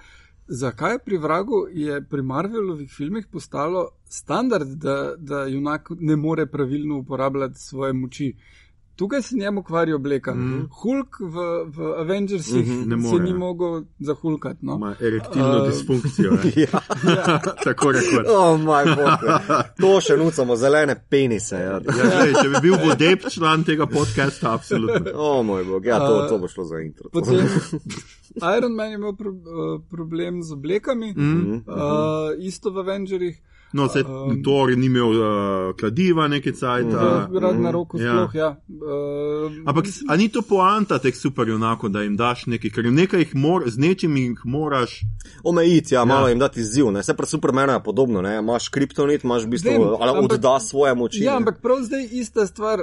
[0.54, 6.98] Zakaj pri vragu je pri Marvelovih filmih postalo standard, da, da junak ne more pravilno
[6.98, 8.36] uporabljati svoje moči?
[8.96, 10.34] Tukaj se njemu kvari obleka.
[10.34, 10.68] Mm -hmm.
[10.72, 11.36] Hulk v,
[11.78, 13.36] v Avengersih mm -hmm, se ni ja.
[13.36, 14.66] mogel zahulkati.
[14.66, 14.76] No?
[14.76, 16.32] Ima erektilno Uh, disfunkcijo.
[16.32, 16.52] ne.
[16.62, 16.82] Ja.
[17.66, 18.26] Tako rekoč.
[18.38, 19.20] O, moj bog.
[19.82, 21.56] To še nucamo, zelene penise.
[21.56, 21.72] Ja.
[21.72, 25.12] Ja, glej, če bi bil vodep član tega podcasta, absolutno.
[25.16, 27.10] O, moj bog, ja, to, to bo šlo za intro.
[27.10, 27.36] Potem
[28.58, 29.38] Iron Man je imel pro, uh,
[29.90, 31.42] problem z oblekami, mm Mhm.
[31.42, 31.64] -hmm.
[31.68, 33.42] uh, isto v Avengerjih.
[33.74, 35.24] No, se Um, Thor ni imel uh,
[35.76, 37.28] kladiva nekaj cajta.
[37.32, 38.12] Uh, Rad na roku Ja.
[38.12, 38.50] sploh, ja.
[38.70, 43.36] Uh, Ampak a ni to poanta teh superjunakov, da jim daš nekaj, ker nekaj jih
[43.36, 45.02] mor, z nečim jih moraš.
[45.44, 46.30] Omejiti, ja, malo Ja.
[46.30, 46.92] jim dati izziv.
[46.92, 47.04] Ne?
[47.04, 48.38] Se pri Supermanu je podobno, ne?
[48.40, 51.20] imaš kriptonit, imaš v bistvu, Vem, ali ampak- odda svoje moči.
[51.20, 51.38] Ja, ne.
[51.38, 52.80] ampak prav zdaj ista stvar,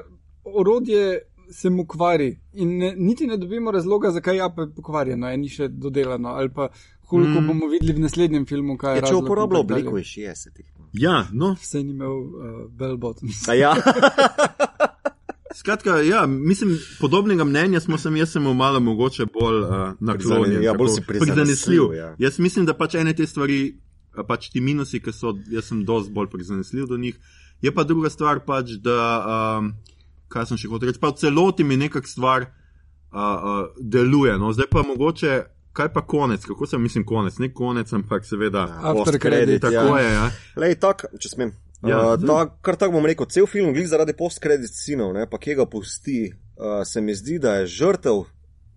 [0.46, 1.18] orodje
[1.50, 5.48] se mu kvari in ne, niti ne dobimo razloga, zakaj je pa pokvarjeno, je ni
[5.48, 6.28] še dodelano.
[6.28, 6.68] Ali pa
[7.08, 7.46] hulko mm.
[7.46, 8.96] bomo videli v naslednjem filmu, kaj je.
[8.96, 9.88] Ja, če razlog in uporablja tako dalje.
[9.88, 10.66] obliko iz 60-ih.
[10.92, 13.48] Ja, no, Saj ni imel uh, bell bottoms.
[13.48, 13.74] A Ja,
[15.58, 20.62] skratka, ja, mislim, podobnega mnenja smo sem, jaz sem mu malo mogoče bolj uh, naklonjen.
[20.62, 22.14] ja, bolj si prizanesljiv, ja.
[22.18, 23.74] Jaz mislim, da pač ene te stvari,
[24.14, 27.18] a pač ti minusi, ki so, jaz sem dosti bolj prizanesljiv do njih.
[27.62, 28.98] Je pa druga stvar pač, da,
[29.58, 29.72] um,
[30.32, 32.50] kaj sem še hotel reči, pa v celoti mi nekak stvar uh,
[33.12, 34.36] uh, deluje.
[34.40, 35.38] No, zdaj pa mogoče,
[35.76, 38.66] kaj pa konec, kako se mislim konec, ne konec, ampak seveda.
[38.82, 40.02] After credit, Tako ja.
[40.02, 40.26] je, ja.
[40.56, 41.54] Lej, tak, če smem.
[41.82, 41.88] Ja.
[41.88, 45.38] Ja, uh, ta, kar tako bom rekel, cel film, glih zaradi post-credit sinov, ne, pa
[45.38, 46.24] kje ga pusti,
[46.58, 48.24] uh, se mi zdi, da je žrtev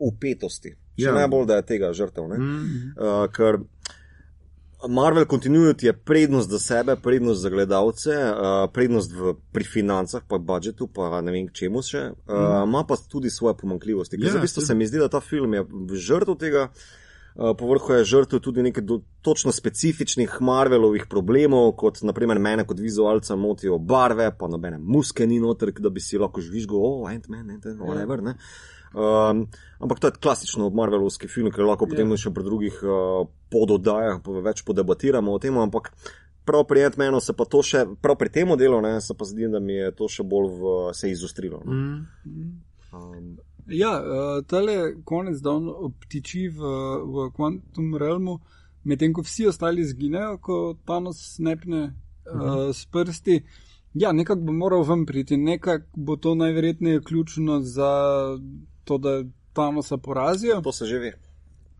[0.01, 0.75] upetosti.
[0.99, 1.13] Še Ja.
[1.15, 1.21] ja.
[1.23, 2.27] najbolj, da je tega žrtev.
[2.29, 2.37] Ne.
[2.37, 2.91] Mm.
[2.99, 3.61] Uh, ker
[4.89, 10.37] Marvel Continuity je prednost za sebe, prednost za gledalce, uh, prednost v, pri financah, pa
[10.37, 14.17] budžetu, pa ne vem čemu še, uh, ima pa tudi svoje pomankljivosti.
[14.17, 14.67] Ker Ja, ja, bistvu seveda.
[14.67, 16.67] se mi zdi, da ta film je žrtev tega.
[17.31, 22.79] Uh, povrhu je žrtev tudi nekaj do, točno specifičnih Marvelovih problemov, kot naprimer mene kot
[22.79, 27.47] vizualca motijo barve, pa nobene muske ni noter, da bi si lahko žvižgal, oh, Ant-Man,
[27.55, 28.23] Ant-Man, whatever.
[28.23, 28.35] Ne?
[28.93, 29.45] Um,
[29.79, 32.17] ampak to je klasično Marvelovski film, ker lahko potem Ja.
[32.17, 35.93] še pri drugih uh, pododajah po- več podebatiramo o tem, ampak
[36.45, 39.47] prav pri Ant-Manu se pa to še, prav pri tem delu, ne, se pa zdi,
[39.47, 41.61] da mi je to še bolj v, se izostrilo.
[41.65, 41.71] No.
[41.71, 42.59] Mm.
[42.93, 43.37] Um,
[43.69, 46.59] Ja, uh, tale konec dan obtiči v,
[47.05, 48.39] v Quantum Realmu,
[48.83, 51.93] medtem ko vsi ostali zginejo, ko Thanos snepne
[52.25, 53.37] uh, s prsti.
[53.93, 57.91] Ja, nekako bo moral ven priti, nekako bo to najverjetneje ključno za
[58.91, 59.23] to, da
[59.53, 60.61] Thanosa porazijo.
[60.61, 61.11] to se že ve.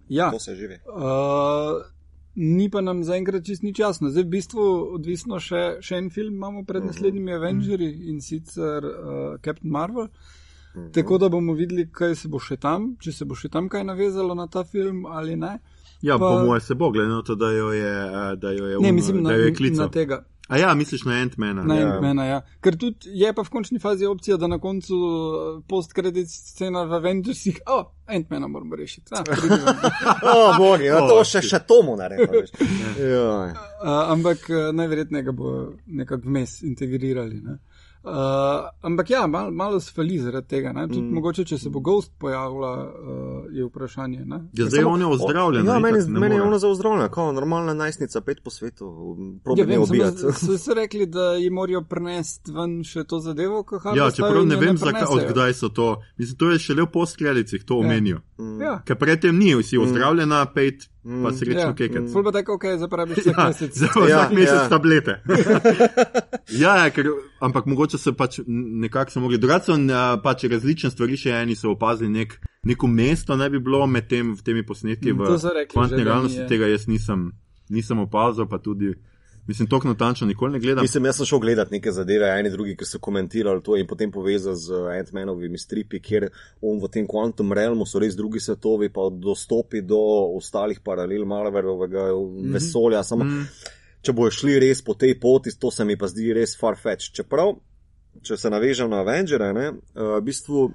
[0.10, 0.78] Ja, To se že ve.
[0.86, 1.82] Uh,
[2.36, 4.10] ni pa nam zaenkrat čist nič jasno.
[4.10, 8.94] Zdaj, v bistvu, odvisno še, še en film imamo pred naslednjimi Avengerji in sicer uh,
[9.38, 10.08] Captain Marvel.
[10.92, 13.84] Tako da bomo videli, kaj se bo še tam, če se bo še tam kaj
[13.84, 15.58] navezalo na ta film ali ne.
[16.02, 18.66] Ja, Pa- po mojem se bo, glede na to, da jo je, eh, da jo
[18.66, 19.90] je, Ne, un- mislim da na, jo je na klical.
[19.90, 20.24] tega.
[20.48, 21.64] A ja, misliš na Ant-Mana?
[21.64, 21.88] Na Ja.
[21.88, 22.42] Ant-Mana, ja.
[22.62, 26.98] Ker tudi je pa v končni fazi opcija, da na koncu eh, post-credit scena v
[27.00, 29.16] Avengersih, o, oh, Ant-Mana moramo rešiti.
[29.16, 29.24] Ah.
[30.36, 32.44] O, bogi, ja, to O, še, še tomu naredimo.
[33.12, 33.54] Ja.
[33.82, 35.52] Uh, ampak uh, najverjetneje ga bo
[35.88, 37.40] nekako vmes integrirali.
[37.42, 37.58] Ne?
[38.04, 40.72] Uh, ampak ja, mal, malo sfali zaradi tega.
[40.74, 40.88] Ne?
[40.88, 41.14] Tudi mm.
[41.14, 44.24] mogoče, če se bo Ghost pojavila, uh, je vprašanje.
[44.26, 44.40] Ne?
[44.58, 45.68] Ja, zdaj on je ozdravljen.
[45.68, 49.62] Ja, meni, ne meni je ona zaozdravljena, kot normalna najstnica, pet po svetu, Ja, probi
[49.62, 50.18] ne vem, ubijati.
[50.18, 54.16] samo so se rekli, da jim morajo prenesti ven še to zadevo, ko Ja, Harvey
[54.16, 55.92] čeprav ne vem, zakaj, odkdaj so to.
[56.18, 58.24] Mislim, to je šele v postkredicih, to omenijo.
[58.62, 58.80] Ja.
[58.86, 62.12] Ker predtem ni, si ozdravljena, pet, pa srečno Ja, kekec.
[62.14, 63.74] ful pa tako, ok, zapraviš vsak Ja, mesec.
[63.74, 64.70] za Ja, vsak mesec ja.
[64.70, 65.14] tablete.
[66.56, 67.06] ja, ja ker,
[67.40, 69.38] ampak mogoče so pač nekako so mogli.
[69.38, 69.78] Drugače so
[70.20, 74.36] pač različne stvari, še eni so opazili nek, neko mesto, ne bi bilo med tem,
[74.38, 76.40] temi posnetki Mm, v kvantni realnosti.
[76.40, 76.48] ja.
[76.48, 77.32] Tega jaz nisem,
[77.70, 78.94] nisem opazil, pa tudi,
[79.52, 80.84] mislim, tok natančno nikoli ne gledam.
[80.84, 84.12] Mislim, jaz sem šel gledat neke zadeve, eni drugi, ki so komentirali to in potem
[84.12, 86.30] povezali z Ant-Manovimi stripi, kjer
[86.62, 90.00] on v tem Quantum Realmu so res drugi svetovi, pa dostopi do
[90.34, 92.54] ostalih paralel Marvelovega Mhm.
[92.54, 93.04] vesolja.
[93.04, 93.48] Samo, Mm.
[94.02, 97.12] če bojo šli res po tej poti, to se mi pa zdi res farfetch.
[97.12, 97.56] Čeprav,
[98.22, 100.72] če se navežem na Avengere, ne, uh, v bistvu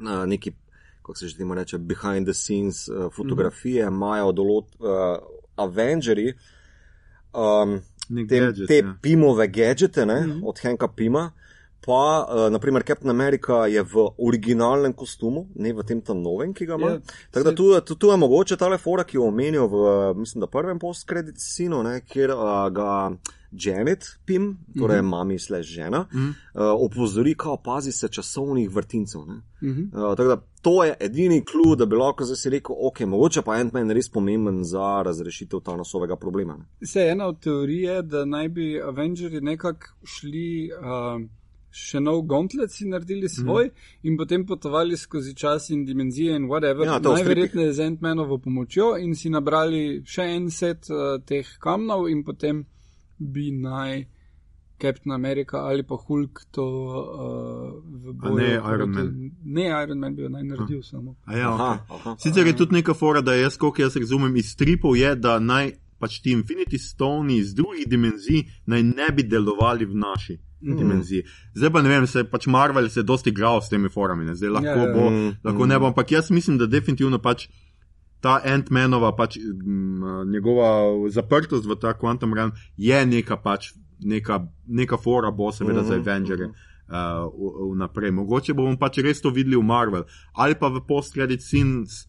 [0.00, 0.52] na neki,
[0.98, 5.16] kako se že temu reče, behind the scenes uh, fotografije imajo določ, uh,
[5.56, 6.32] Avengeri.
[7.32, 7.80] Um,
[8.12, 8.94] Nek te, gadget, te ja.
[9.02, 10.48] Pimove gadžete, ne, mm -hmm.
[10.48, 11.30] od Henka Pima.
[11.82, 16.66] Pa, uh, naprimer, Captain America je v originalnem kostumu, ne v tem tam novem, ki
[16.66, 16.90] ga ima.
[16.90, 20.14] Ja, Yeah, Tako da tu, tu, tu je mogoče ta fora, ki jo omenijo v,
[20.14, 23.10] mislim, da prvem post-credit scenu, ne, kjer uh, ga
[23.52, 25.10] Janet Pim, torej mm -hmm.
[25.10, 26.28] mami slash žena, mm -hmm.
[26.28, 29.20] uh, opozori, kao pazi se časovnih vrtincev.
[29.26, 29.42] Ne.
[29.70, 29.82] Mhm.
[29.82, 33.42] Uh, tako da to je edini klub, da bi lahko zdaj si rekel, ok, mogoče
[33.42, 36.56] pa Ant-Man res pomemben za razrešitev Thanosovega problema.
[36.56, 36.86] Ne.
[36.86, 40.70] Se ena od teorij je, da naj bi Avengerji nekako šli.
[40.80, 41.28] Uh,
[41.74, 43.70] Še nov gauntlet si naredili svoj mm.
[44.02, 46.84] in potem potovali skozi čas in dimenzije in whatever.
[46.84, 52.24] Ja, Najverjetneje z Ant-Manovo pomočjo in si nabrali še en set uh, teh kamnov in
[52.24, 52.66] potem
[53.24, 54.04] bi naj
[54.78, 58.34] Captain America ali pa Hulk to uh, v A boju.
[58.36, 59.10] ne proti- Iron Man.
[59.44, 61.14] Ne, Iron Man bi jo naj naredil samo.
[61.24, 61.94] A Ja, Aha, okay.
[61.96, 62.16] aha.
[62.18, 65.70] Sicer je tudi neka fora, da jaz, koliko jaz razumem iz stripov, je, da naj
[65.98, 70.76] pač ti Infinity Stone iz drugih dimenzij naj ne bi delovali v naši mm.
[70.76, 71.22] dimenziji.
[71.54, 74.34] Zdaj pa ne vem, se pač Marvel se je dosti igral s temi forami, ne?
[74.34, 74.92] zdaj lahko Ja, ja.
[74.92, 77.46] bo, Mm, lahko ne bo, ampak jaz mislim, da definitivno pač.
[78.22, 80.68] Ta Ant-Manova, pač, m, njegova
[81.10, 86.02] zaprtost v ta Quantum Realm je neka, pač, neka, neka fora, bo seveda za Mhm,
[86.06, 86.52] Avengere
[86.92, 88.10] uh, vnaprej.
[88.10, 90.04] Mogoče bomo pač res to videli v Marvel
[90.34, 92.06] ali pa v post-credit scenes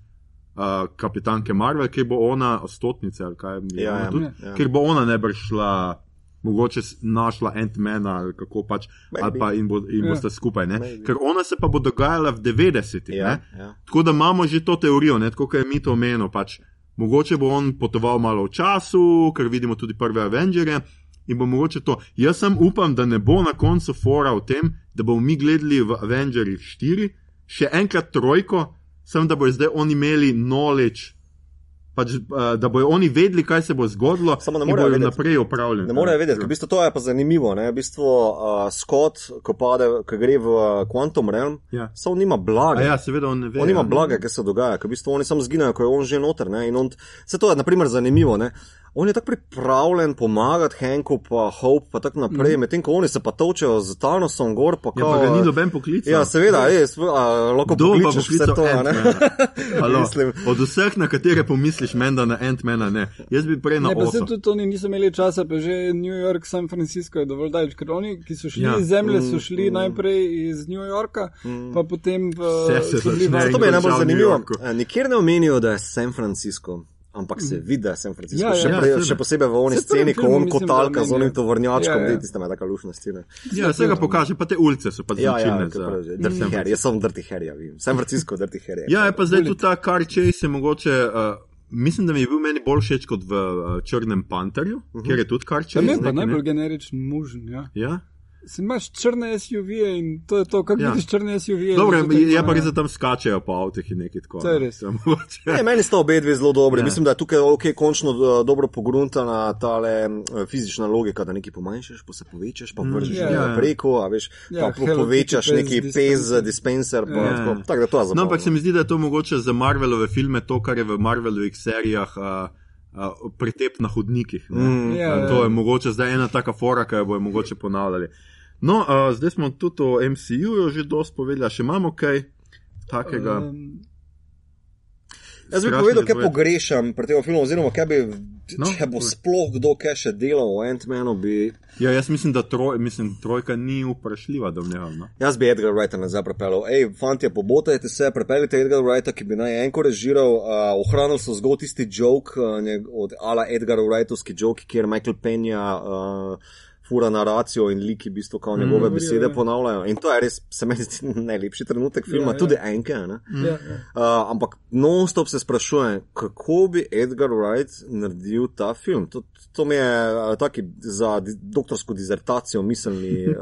[0.55, 4.53] uh, kapitanke Marvel, ker bo ona stotnica ali kaj je Ja, ja, tudi, ja.
[4.57, 6.02] ker bo ona ne bi šla.
[6.43, 9.23] Mogoče našla Ant-Mana ali kako pač, Maybe.
[9.23, 10.09] ali pa in, bo, in Ja.
[10.09, 10.67] boste skupaj.
[10.67, 10.79] ne.
[10.79, 11.05] Maybe.
[11.05, 13.15] Ker ona se pa bo dogajala v 90-ih.
[13.15, 13.59] Ja, ne.
[13.59, 13.75] ja.
[13.85, 16.29] Tako da imamo že to teorijo, ne, tako je mi to omenil.
[16.29, 16.59] Pač,
[16.95, 20.79] mogoče bo on potoval malo v času, ker vidimo tudi prve Avengere.
[21.25, 22.01] In bo mogoče to.
[22.15, 25.79] Jaz sem upam, da ne bo na koncu fora v tem, da bomo mi gledali
[25.81, 27.09] v Avengerjih 4,
[27.47, 31.15] še enkrat trojko, sem da bojo zdaj oni imeli knowledge,
[31.95, 35.03] pač, uh, da bojo oni vedeli, kaj se bo zgodilo, Samo morejo bojo vedeti.
[35.05, 35.87] naprej upravljali.
[35.87, 37.55] Ne morejo vedeti, ker v bistvu to je pa zanimivo.
[37.55, 37.71] Ne?
[37.71, 38.35] V bistvu uh,
[38.71, 40.47] Scott, ko, pade, ko gre v
[40.87, 41.91] Quantum Realm, Ja.
[41.93, 42.79] samo nima blaga.
[42.79, 43.61] A ja, seveda on ne ve.
[43.61, 43.83] On ima ja.
[43.85, 46.49] blaga, kaj se dogaja, ker v bistvu oni samo zginejo, ko je on že noter.
[46.49, 46.67] Ne?
[46.67, 46.89] In on,
[47.25, 48.37] se to je, na primer, zanimivo.
[48.37, 48.51] Ne?
[48.95, 52.59] On je tako pripravljen pomagati Henku, pa Hope, pa tako naprej, mm.
[52.59, 54.77] medtem ko oni se pa točejo z Thanosom gor.
[54.77, 56.07] Pa, Ja, kao, pa ga ni noben poklic.
[56.07, 56.85] Ja, seveda, je,
[57.51, 58.65] lahko Kdo pokličeš vse to?
[59.81, 60.05] Halo.
[60.47, 63.07] Od vseh, na katere pomisliš, menda na Ant-Mana ne.
[63.29, 66.13] Jaz bi prej na Ne, pa se tudi oni niso imeli časa, pa že New
[66.15, 68.71] York, San Francisco je dovolj daleč, ker oni, ki so šli Ja.
[68.71, 68.77] ja.
[68.77, 69.73] iz zemlje, so Mm, šli mm.
[69.73, 71.73] najprej iz New Yorka, Mm.
[71.73, 73.97] pa potem v Vse se so bili začne v- To mi je in najbolj končal
[73.97, 74.31] v New zanimivo.
[74.31, 74.53] Yorku.
[74.61, 76.85] Eh, Nikjer ne omenijo, da je San Francisco.
[77.13, 78.41] Ampak se vidi, da je San Francisco.
[78.41, 78.55] Ja, ja.
[78.55, 79.05] še, Ja, prej, seveda.
[79.05, 82.11] še posebej v oni sceni, ko on kotalka z onim tovornjačkom, Ja, ja.
[82.11, 83.21] ja, tiste ima taka lušna scena.
[83.53, 85.87] Ja, vse ga pokaže, pa te ulice so pa Ja, ja, značilne kot za.
[85.87, 87.79] pravi, Dirty Harry, jaz sem Dirty Harry, ja, vem.
[87.79, 88.89] San Francisco, Dirty Harry.
[88.89, 90.95] Ja, je pa zdaj tudi ta Car Chase je mogoče.
[91.05, 91.35] Uh,
[91.73, 95.05] Mislim, da mi je bil meni bolj všeč kot v uh, Črnem panterju, uh -huh.
[95.05, 96.11] kjer je tudi pa neki, ne?
[96.13, 97.49] najbolj generičen možen.
[97.49, 97.69] Ja.
[97.73, 97.99] Ja?
[98.45, 100.83] Si imaš črne SUV-je in to je to, kako Ja.
[100.83, 100.91] ja.
[100.91, 101.75] vidiš črne SUV-je.
[101.75, 104.39] Dobro, je, je ima- pa res, da tam skačejo po avtih in nekaj tako.
[104.39, 104.81] To je res.
[105.47, 106.79] Ne, meni sta obe dve zelo dobri.
[106.79, 106.81] Ja.
[106.81, 106.85] Ja.
[106.85, 109.79] Mislim, da je tukaj okay, končno uh, dobro pogruntana ta
[110.45, 113.39] fizična logika, da nekaj pomanjšaš, pa se povečaš, pa vržeš Ja, mm, ja.
[113.41, 113.55] yeah.
[113.55, 117.05] preko, a veš, Ja, pa Hello povečaš neki pes pes dispenser.
[117.05, 117.23] Pa, Ja.
[117.23, 117.37] ja.
[117.37, 118.15] tako, tako da to je zabavno.
[118.15, 120.83] No, ampak se mi zdi, da je to mogoče za Marvelove filme to, kar je
[120.83, 122.11] v Marvelovih serijah.
[122.17, 122.23] Uh,
[122.95, 122.99] Uh,
[123.33, 124.45] pretep na hodnikih.
[124.49, 124.61] ne.
[124.61, 125.27] Mm, Ja, Uh, ja.
[125.27, 128.07] to je mogoče zdaj ena taka fora, ki jo bojo mogoče ponavljali.
[128.63, 132.23] No, uh, zdaj smo tudi o MCU-ju že dosti povedali, še imamo kaj
[132.87, 133.41] takega.
[133.43, 133.81] Um,
[135.51, 137.97] Jaz bi strašno povedal, kaj pogrešam pri tem filmu, oziroma kaj bi,
[138.59, 141.53] No, če bo sploh kdo kaj še delal o Ant-Manu, bi.
[141.79, 144.89] Ja, jaz mislim, da troj, mislim, trojka ni vprašljiva domneva.
[144.91, 145.07] No?
[145.21, 146.65] Jaz bi Edgar Wrighta nazaj pripeljal.
[146.69, 150.35] Ej, fanti, pobotajte se, pripeljite Edgar Wrighta, ki bi naj enko režiral.
[150.41, 152.59] Uh, ohranil so zgolj tisti joke, uh,
[152.91, 158.39] od Ala Edgar Wrightovski joke, kjer Michael Penja uh, fura naracijo in liki v bistvu
[158.39, 158.93] kao njegove Mm.
[158.93, 159.29] besede Ja.
[159.31, 159.85] ponavljajo.
[159.85, 162.37] In to je res, se meni zdi najlepši trenutek filma, Ja, ja.
[162.37, 162.93] tudi enke.
[162.95, 163.19] Ne?
[163.39, 163.57] ja, ja.
[163.95, 169.07] Uh, ampak non-stop se sprašujem, kako bi Edgar Wright naredil ta film.
[169.07, 173.35] To, to mi je uh, taki za doktorsko dizertacijo miselni uh,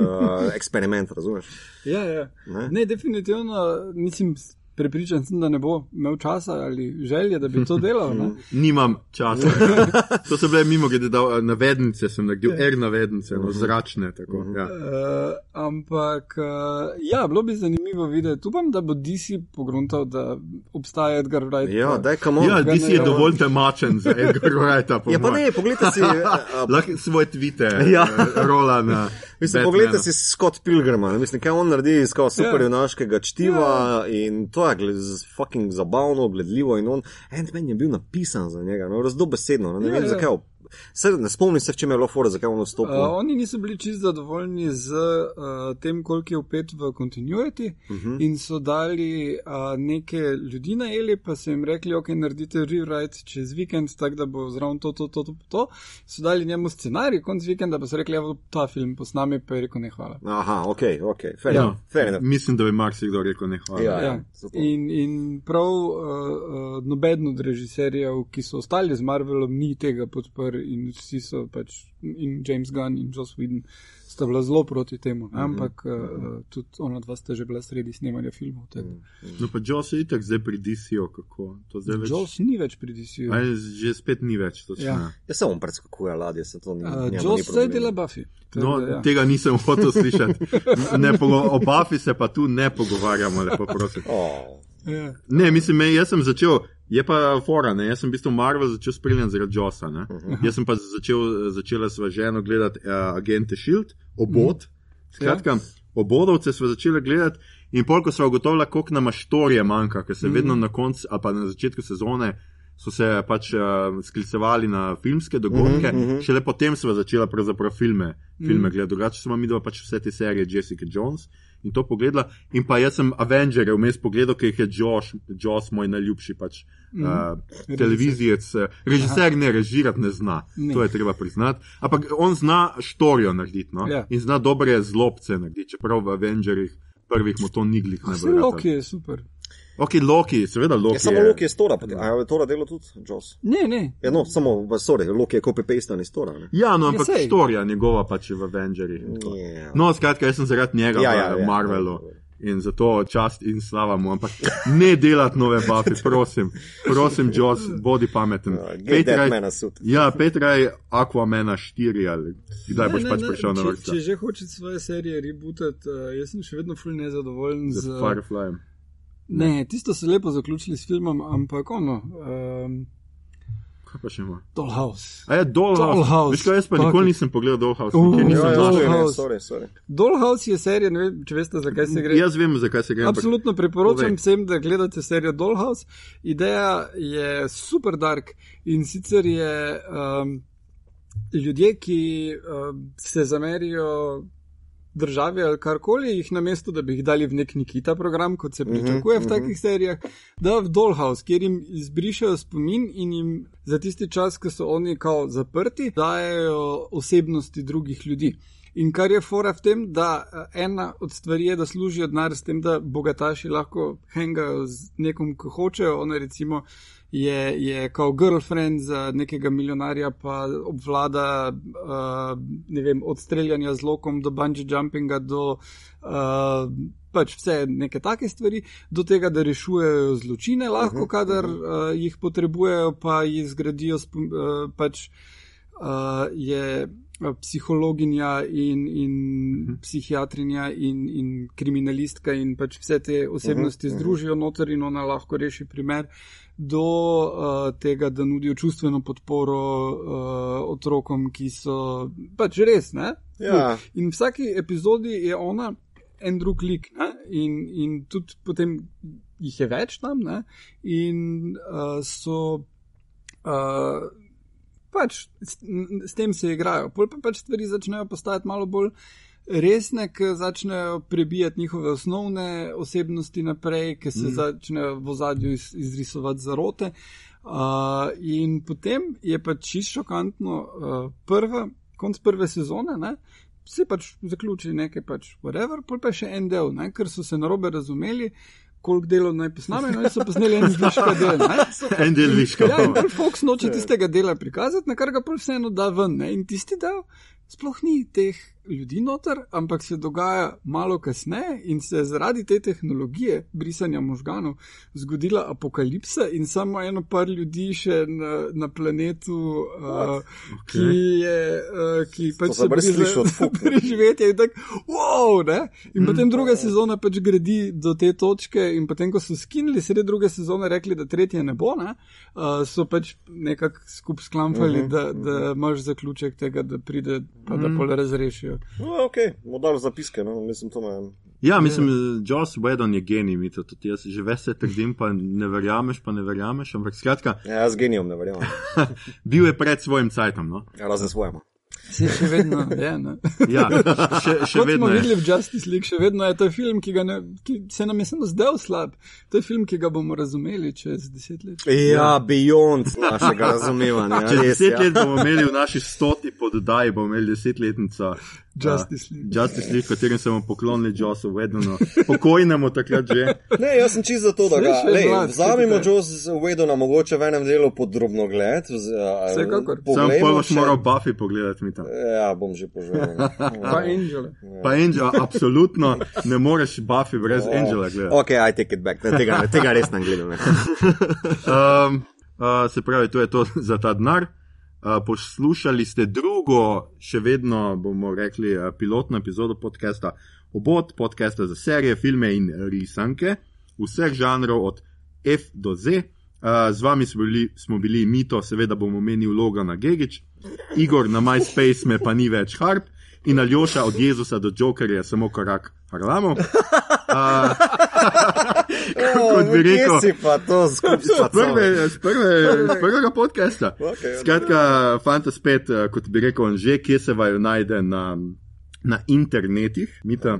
[0.58, 1.46] eksperiment, razumeš?
[1.86, 2.30] Ja, ja.
[2.48, 2.68] Ne?
[2.72, 3.54] Ne, definitivno
[3.94, 4.36] nisem
[4.76, 8.18] prepričan, sem, da ne bo imel časa ali želje, da bi to delal.
[8.18, 8.30] ne.
[8.62, 9.48] Nimam časa.
[10.30, 14.12] to so bile mimo, glede da navednice sem naredil, R navednice, no, zračne.
[14.12, 14.64] Tako, ja.
[14.64, 16.44] Uh, ampak, uh,
[17.12, 18.48] ja, bilo bi zanimivo videti.
[18.48, 20.38] Upam, da bo DC pogruntal, da
[20.74, 21.70] obstaja Edgar Wright.
[21.72, 23.06] Ja, daj, kam ja, je bo.
[23.06, 25.00] dovolj temačen za Edgar Wrighta.
[25.00, 26.02] po Ja, pa ne, pogledaj si.
[26.02, 26.08] Uh,
[26.72, 28.08] Lahko svoje tvite Ja.
[28.36, 29.08] eh, rola na.
[29.40, 32.30] Mislim, pogledaj si Scott Pilgrima, mislim, kaj on naredi iz kao Ja.
[32.30, 33.72] superjunaškega čtiva
[34.10, 34.96] in to je gled,
[35.36, 37.02] fucking zabavno, gledljivo in on,
[37.32, 40.10] Ant-Man je bil napisan za njega, no, razdobesedno, ne, ne Ja, vem ja.
[40.10, 40.28] zakaj.
[40.94, 42.96] Se, ne spomnim se, v čem je bilo fora, zakaj on Uh, odstopil.
[42.96, 45.02] oni niso bili čist zadovoljni z uh,
[45.78, 48.10] tem, koliko je upet v continuity, uh Mhm.
[48.10, 48.22] -huh.
[48.22, 52.92] in so dali uh, neke ljudi najeli, pa so jim rekli, ok, naredite rewrite
[53.26, 55.68] čez vikend, tako da bo zraven to, to, to, to, to.
[56.06, 59.62] So dali njemu scenarij, konc vikenda pa so rekli, evo ta film posnami, pa je
[59.62, 60.20] rekel, ne hvala.
[60.26, 61.62] Aha, ok, ok, fair Ja.
[61.62, 61.78] enough.
[61.88, 62.24] Fair enough.
[62.24, 63.82] Mislim, da bi marsikdo rekel ne hvala.
[63.84, 64.24] Ja, Ja.
[64.34, 64.58] zato.
[64.58, 70.06] In, in prav uh, uh, noben od režiserjev, ki so ostali z Marvelom, ni tega
[70.08, 73.64] podprl in vsi so pač, in James Gunn in Joss Whedon
[74.08, 75.28] sta bila zelo proti temu.
[75.28, 75.36] Mhm.
[75.36, 75.44] Mm -hmm.
[75.44, 78.64] Ampak uh, tudi ona dva sta že bila sredi snemanja filmov.
[78.76, 79.02] Mm
[79.40, 82.10] No, pa Joss je itak zdaj pri DC-ju, kako to zdaj več.
[82.10, 83.34] Joss ni več pri DC-ju.
[83.34, 84.86] Aj, že spet ni več, točno.
[84.86, 84.92] Ja.
[84.94, 85.12] Ja.
[85.28, 86.84] Ja, samo on preskakuje ladje, se to ni.
[86.84, 88.26] Uh, Joss zdaj dela Buffy.
[88.50, 89.02] Tako No, ja.
[89.02, 90.34] tega nisem hotel slišati.
[90.98, 91.12] Ne,
[91.52, 94.04] o Buffy se pa tu ne pogovarjamo, lepo prosim.
[94.08, 94.60] Oh.
[94.86, 95.14] Ja.
[95.30, 96.60] Ne, mislim, jaz sem začel,
[96.92, 99.90] je pa fora, ne, jaz sem v bistvu Marvel začel spremljati zaradi Josa.
[99.90, 100.06] Ne.
[100.44, 104.68] Jaz sem pa začel, začela sva ženo gledati uh, Agente Shield, obod.
[105.16, 105.56] Skratka,
[105.96, 107.40] obodovce sva začela gledati
[107.72, 111.24] in pol, ko sva ugotovila, koliko nam štorije manjka, ker se vedno na koncu ali
[111.24, 112.34] pa na začetku sezone
[112.82, 116.22] so se pač uh, sklicevali na filmske dogodke, mm -hmm.
[116.26, 118.72] šele potem sva začela pravzaprav filme, filme mm.
[118.72, 118.90] gledati.
[118.90, 121.30] Drugače smo mi dva pač vse te serije Jessica Jones
[121.64, 122.30] in to pogledala.
[122.54, 126.64] In pa jaz sem Avengerje vmes pogledal, ker jih je Josh, Josh moj najljubši pač.
[126.94, 127.06] Mhm.
[127.06, 128.54] Uh, televizijec,
[128.86, 130.74] režiser ne režirati ne zna, Ne.
[130.74, 131.64] to je treba priznati.
[131.80, 133.88] Ampak on zna štorijo narediti no?
[133.88, 134.06] Ja.
[134.10, 136.72] in zna dobre zlobce narediti, čeprav v Avengerjih
[137.08, 138.42] prvih mu to ni glih Vse najbolj.
[138.42, 139.24] Loki je super.
[139.78, 140.96] Ok, Loki, seveda Loki.
[140.96, 143.38] Ja, samo Loki je stora, potem- a je Tora delo tudi, Joss?
[143.42, 143.94] Ne, ne.
[144.02, 146.50] Ja, no, samo, sorry, Loki je copy-paste iz Tora, ne?
[146.52, 147.28] Ja, no, ampak Ja, sej.
[147.28, 149.02] štorija njegova pač je v Avengerjih.
[149.02, 149.36] in tako.
[149.36, 149.72] Ja.
[149.76, 151.46] No, skratka, jaz sem zaradi njega Ja, ja, ja, ja, v ja.
[151.46, 152.00] Marvelu.
[152.42, 154.32] In zato čast in slava mu, ampak
[154.68, 156.52] ne delati nove Buffy, prosim,
[156.84, 158.54] prosim, Joss, bodi pameten.
[158.54, 159.30] Uh, Petraj-.
[159.82, 162.34] Ja, Petraj Aquamena 4 ali
[162.68, 163.92] kdaj boš Ne, pač ne, prišel na če, vrsto.
[163.94, 167.88] če že hočeš svoje serije rebootati, uh, jaz sem še vedno ful nezadovoljen Z z.
[168.02, 168.60] Fireflyjem.
[169.32, 172.02] Ne, tisto so lepo zaključili s filmom, ampak ono.
[172.66, 172.82] Um,
[173.84, 174.38] Kaj pa še ima?
[174.56, 175.24] Dollhouse.
[175.28, 175.98] A je Dollhouse.
[175.98, 176.32] Dollhouse.
[176.32, 177.98] Veš kaj, jaz pa Fuck nikoli nisem pogledal Dollhouse.
[177.98, 179.16] Uh, Ja, nisem ja, dal- sorry, ne, Dollhouse.
[179.16, 179.68] sorry, sorry.
[179.90, 182.16] Dollhouse je serija, ne vem, če veste, zakaj se gre.
[182.16, 183.04] Jaz vem, zakaj se gre.
[183.04, 184.16] ampak- Absolutno priporočam povej.
[184.16, 185.86] vsem, da gledate serijo Dollhouse.
[186.26, 188.32] Ideja je super dark
[188.66, 189.52] in sicer je
[189.82, 190.38] um,
[191.36, 192.00] ljudje, ki
[192.38, 194.24] um, se zamerijo
[194.94, 198.56] državi ali karkoli, jih na mesto, da bi jih dali v nek Nikita program, kot
[198.56, 200.00] se pričakuje v takih serijah,
[200.40, 203.30] da v Dollhouse, kjer jim izbrišajo spomin in jim
[203.66, 208.36] za tisti čas, ko so oni kao zaprti, dajo osebnosti drugih ljudi.
[208.74, 212.36] In kar je fora v tem, da eh, ena od stvari je, da služijo denar
[212.36, 215.98] s tem, da bogataši lahko hengajo z nekom, ki hočejo.
[216.00, 216.64] Ona recimo
[217.12, 223.84] je, je kao girlfriend za nekega milijonarja, pa obvlada uh, ne vem, od streljanja z
[223.84, 225.58] lokom do bungee jumpinga do.
[226.02, 226.72] Uh,
[227.12, 232.94] Pač vse neke take stvari, do tega, da rešujejo zločine, lahko, kadar uh, jih potrebujejo,
[233.02, 235.10] pa jih zgradijo, spom- uh, pač
[235.82, 236.88] uh, je
[237.42, 244.84] psihologinja in, in psihiatrinja in, in kriminalistka in pač vse te osebnosti združijo noter in
[244.84, 246.08] ona lahko reši primer
[246.58, 253.16] do uh, tega, da nudijo čustveno podporo uh, otrokom, ki so pač res, ne?
[253.42, 253.78] Ja.
[253.98, 255.72] In v vsaki epizodi je ona
[256.22, 257.10] en drug lik, ne?
[257.30, 258.78] in, in tudi potem
[259.42, 260.44] jih je več tam, ne?
[260.84, 262.66] in uh, so.
[263.42, 264.12] Uh,
[264.92, 265.58] pač s,
[266.06, 266.92] s tem se igrajo.
[266.96, 268.92] Pol pa pač stvari začnejo postajati malo bolj
[269.48, 274.34] resne, ker začnejo prebijati njihove osnovne osebnosti naprej, ker se mm.
[274.38, 276.92] začnejo v ozadju iz, izrisovati zarote.
[277.42, 281.66] Uh, in potem je pač čisto šokantno, uh, prva,
[281.98, 283.16] konc prve sezone, ne,
[283.66, 287.38] vsi pač zaključili nekaj, pač whatever, pol pa še en del, ne, ker so se
[287.42, 288.30] narobe razumeli,
[288.82, 291.44] koliko delov naj posnamejo, no in so posneli en zviška del.
[291.98, 292.70] En del viška.
[292.72, 296.18] Ja, in pol Fox noče tistega dela prikazati, na kar ga pol vseeno da ven.
[296.22, 296.32] Ne?
[296.34, 297.04] In tisti del
[297.52, 298.38] sploh ni teh
[298.70, 304.54] ljudi noter, ampak se dogaja malo kasneje in se je zaradi te tehnologije brisanja možganov
[304.94, 309.38] zgodila apokalipsa in samo eno par ljudi še na, na planetu,
[309.80, 310.22] uh,
[310.72, 310.88] ki
[311.24, 313.60] je, uh, ki pač Fuck, ne.
[313.66, 315.60] preživetje in tako, wow, ne?
[315.94, 320.06] In potem druga sezona pač gradi do te točke in potem, ko so skinili sred
[320.06, 321.96] druge sezone, rekli, da tretje ne bo, ne?
[322.36, 327.72] Uh, so pač nekako skup sklamfali, da, da imaš zaključek tega, da pride, pa da
[327.78, 328.51] pol razrešijo.
[328.80, 331.12] No, ok, modal zapiske, no, mislim, to me.
[331.42, 331.88] Ja, mislim,
[332.26, 336.12] Joss Whedon je genij, mi to tudi jaz že veste trdim, pa ne verjameš, pa
[336.12, 338.48] ne verjameš, ampak skratka, Ja, jaz genijom ne verjamem.
[339.32, 340.66] bil je pred svojim cajtom, no?
[340.78, 341.42] Razen svojemu.
[341.92, 343.16] Se še vedno je, ne?
[343.56, 345.00] Ja, še, še Kot vedno smo je.
[345.00, 347.18] videli v Justice League, še vedno je to film, ki, ga ne,
[347.48, 348.94] ki se nam je samo zdel slab.
[349.32, 351.66] To je film, ki ga bomo razumeli čez deset let.
[351.68, 354.22] Ja, beyond našega razumevanja.
[354.28, 354.86] Čez res, deset ja.
[354.86, 358.14] let bomo imeli v naši stoti poddaji, bomo imeli desetletnico.
[358.56, 359.28] Justice League.
[359.28, 361.78] Uh, Justice League, katerim se bomo poklonili Jossu Wedonu,
[362.08, 363.26] pokojnemu takrat že.
[363.60, 367.24] Ne, jaz sem čist za to, da ga lej, mlad, vzamemo Joss Wedona mogoče v
[367.24, 368.66] enem delu pod drobnogled.
[368.66, 369.78] vz- a, Vsekakor.
[369.78, 371.86] Sam poglejmo pa boš še- moral Buffy pogledati, mi tam.
[371.88, 373.16] Ja, bom že poželel.
[373.64, 374.32] Pa Angel.
[374.64, 375.96] Pa Angela, absolutno
[376.26, 378.14] ne moreš Buffy brez Angela gledati.
[378.14, 379.02] Ok, I take it back.
[379.02, 380.36] Tega, tega res ne gledam.
[381.48, 382.06] Um,
[382.38, 384.26] uh, se pravi, to je to za ta denar.
[384.82, 390.16] Uh, poslušali ste drugo, še vedno bomo rekli, uh, pilotno epizodo podcasta
[390.58, 393.36] Obod, podcasta za serije, filme in risanke
[393.78, 394.82] vseh žanrov od
[395.24, 396.02] F do Z.
[396.42, 400.24] Uh, z vami smo bili, smo bili Mito, seveda bomo menili Logana Gigič,
[400.78, 402.90] Igor na MySpace me pa ni več Harp
[403.26, 406.40] in Aljoša od Jezusa do Jokerja samo korak Harlamov.
[406.40, 406.42] Uh,
[409.36, 411.30] kot bi rekel, si pa to skupaj?
[411.32, 413.76] prve, z prve, z prvega podcasta.
[413.80, 418.18] Okej, Skratka, fanta spet, eh, kot bi rekel, že kje se vaju najde na,
[418.84, 420.00] na internetih.
[420.04, 420.34] Mita.
[420.34, 420.40] Uh,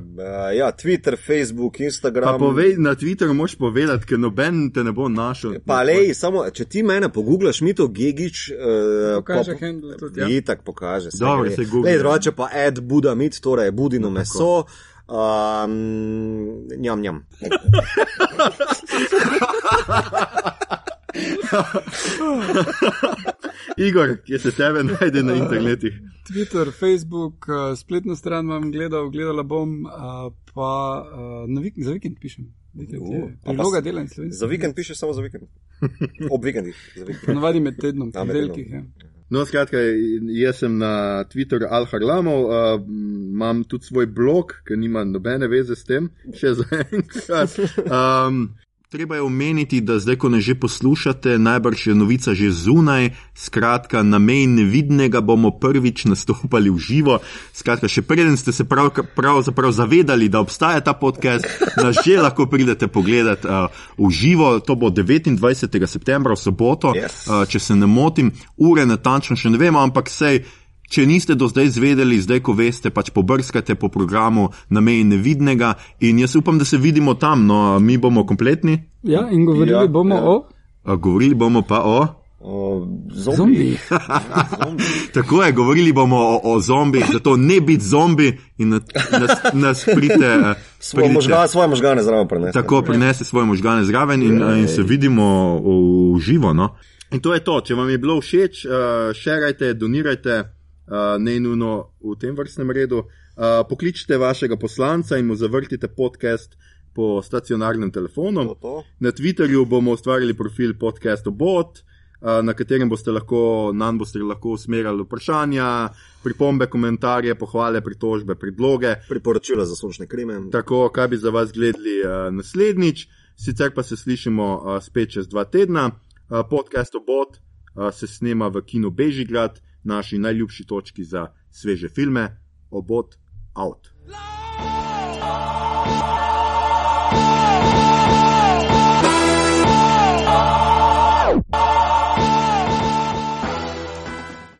[0.56, 2.40] ja, Twitter, Facebook, Pa Instagram.
[2.40, 5.60] povej, na Twitterju moš povedati, ker noben te ne bo našel.
[5.66, 8.56] Pa lej, samo, če ti mene poguglaš, mi to Gigič, uh,
[9.20, 10.30] Pokaže handle tudi, ja.
[10.30, 11.10] Itak pokaže.
[11.20, 11.92] Dobro, se googla.
[11.92, 14.64] Lej, drugače pa Ed Buda mit, torej budino meso.
[15.12, 17.28] Um, njam, njam.
[23.88, 25.94] Igor, kje se tebe najde na internetih.
[26.28, 29.92] Twitter, Facebook, uh, spletno stran vam gledal, gledala bom, uh,
[30.54, 31.04] pa
[31.48, 32.54] uh, vik za vikend pišem.
[32.74, 34.38] Uh, priloga dela in slovenski.
[34.38, 35.44] Za vikend piše samo za vikend.
[36.34, 36.76] Ob vikendih.
[37.26, 38.72] Ponavadi med tednom, ponedeljkih.
[38.72, 38.84] Ja.
[39.32, 39.80] No, skratka,
[40.36, 42.82] jaz sem na Twitterju Al-Harlamov, uh,
[43.32, 47.56] imam tudi svoj blog, ki nima nobene veze s tem, še zaenkrat.
[47.86, 48.44] Um,
[48.92, 53.16] Treba je omeniti, da zdaj, ko ne že poslušate, najbrž je novica že zunaj.
[53.32, 57.16] Skratka, na meji nevidnega bomo prvič nastopali v živo.
[57.56, 61.48] Skratka, še preden ste se prav, pravzaprav zavedali, da obstaja ta podcast,
[61.80, 64.60] nas že lahko pridete pogledat uh, v živo.
[64.60, 65.40] To bo 29.
[65.88, 67.32] septembra, v soboto, Yes.
[67.32, 70.44] uh, če se ne motim, ure natančno še ne vemo, ampak sej.
[70.92, 75.74] Če niste do zdaj zvedeli, zdaj ko veste, pač pobrskate po programu na meji nevidnega
[76.02, 78.76] in jaz upam, da se vidimo tam, no, mi bomo kompletni.
[79.04, 80.20] Ja, in govorili Ja, ja, bomo ja.
[80.20, 80.28] ja.
[80.28, 80.36] o
[80.84, 82.00] A, Govorili bomo pa o.
[82.42, 83.36] O, zombi.
[83.36, 83.88] zombijih.
[84.58, 84.84] zombi.
[85.14, 88.28] Tako je, govorili bomo o, o zombijih, zato ne biti zombi
[88.58, 88.82] in na-
[89.14, 90.26] nas, nas prite.
[90.26, 92.54] eh, Svoje možgane, svoje možgane zraven prenesti.
[92.54, 95.24] Tako prinese svoje možgane zraven in, in se vidimo
[95.56, 95.70] v,
[96.16, 96.54] v živo.
[96.54, 96.76] No?
[97.12, 97.62] In to je to.
[97.62, 98.72] Če vam je bilo všeč, uh,
[99.14, 100.44] šerajte, donirajte,
[100.92, 103.06] uh, ne nujno v tem vrstnem redu.
[103.32, 106.60] Uh, pokličite vašega poslanca in mu zavrtite podcast
[106.94, 108.46] po stacionarnem telefonu.
[108.46, 108.84] To, to.
[109.00, 114.56] Na Twitterju bomo ustvarili profil podcast Obot, eh, na katerem boste lahko, nam boste lahko
[114.58, 115.90] usmerjali vprašanja,
[116.24, 118.96] pripombe, komentarje, pohvale, pritožbe, predloge.
[119.10, 120.42] Priporočila za sončne krime.
[120.52, 125.28] Tako, kaj bi za vas gledali uh, naslednjič, sicer pa se slišimo uh, spet čez
[125.28, 125.92] dva tedna.
[126.30, 132.38] Uh, podcast Obot uh, se snema v Kinu Bežigrad, naši najljubši točki za sveže filme,
[132.70, 133.16] obot
[133.56, 133.88] out.
[134.08, 134.32] Love!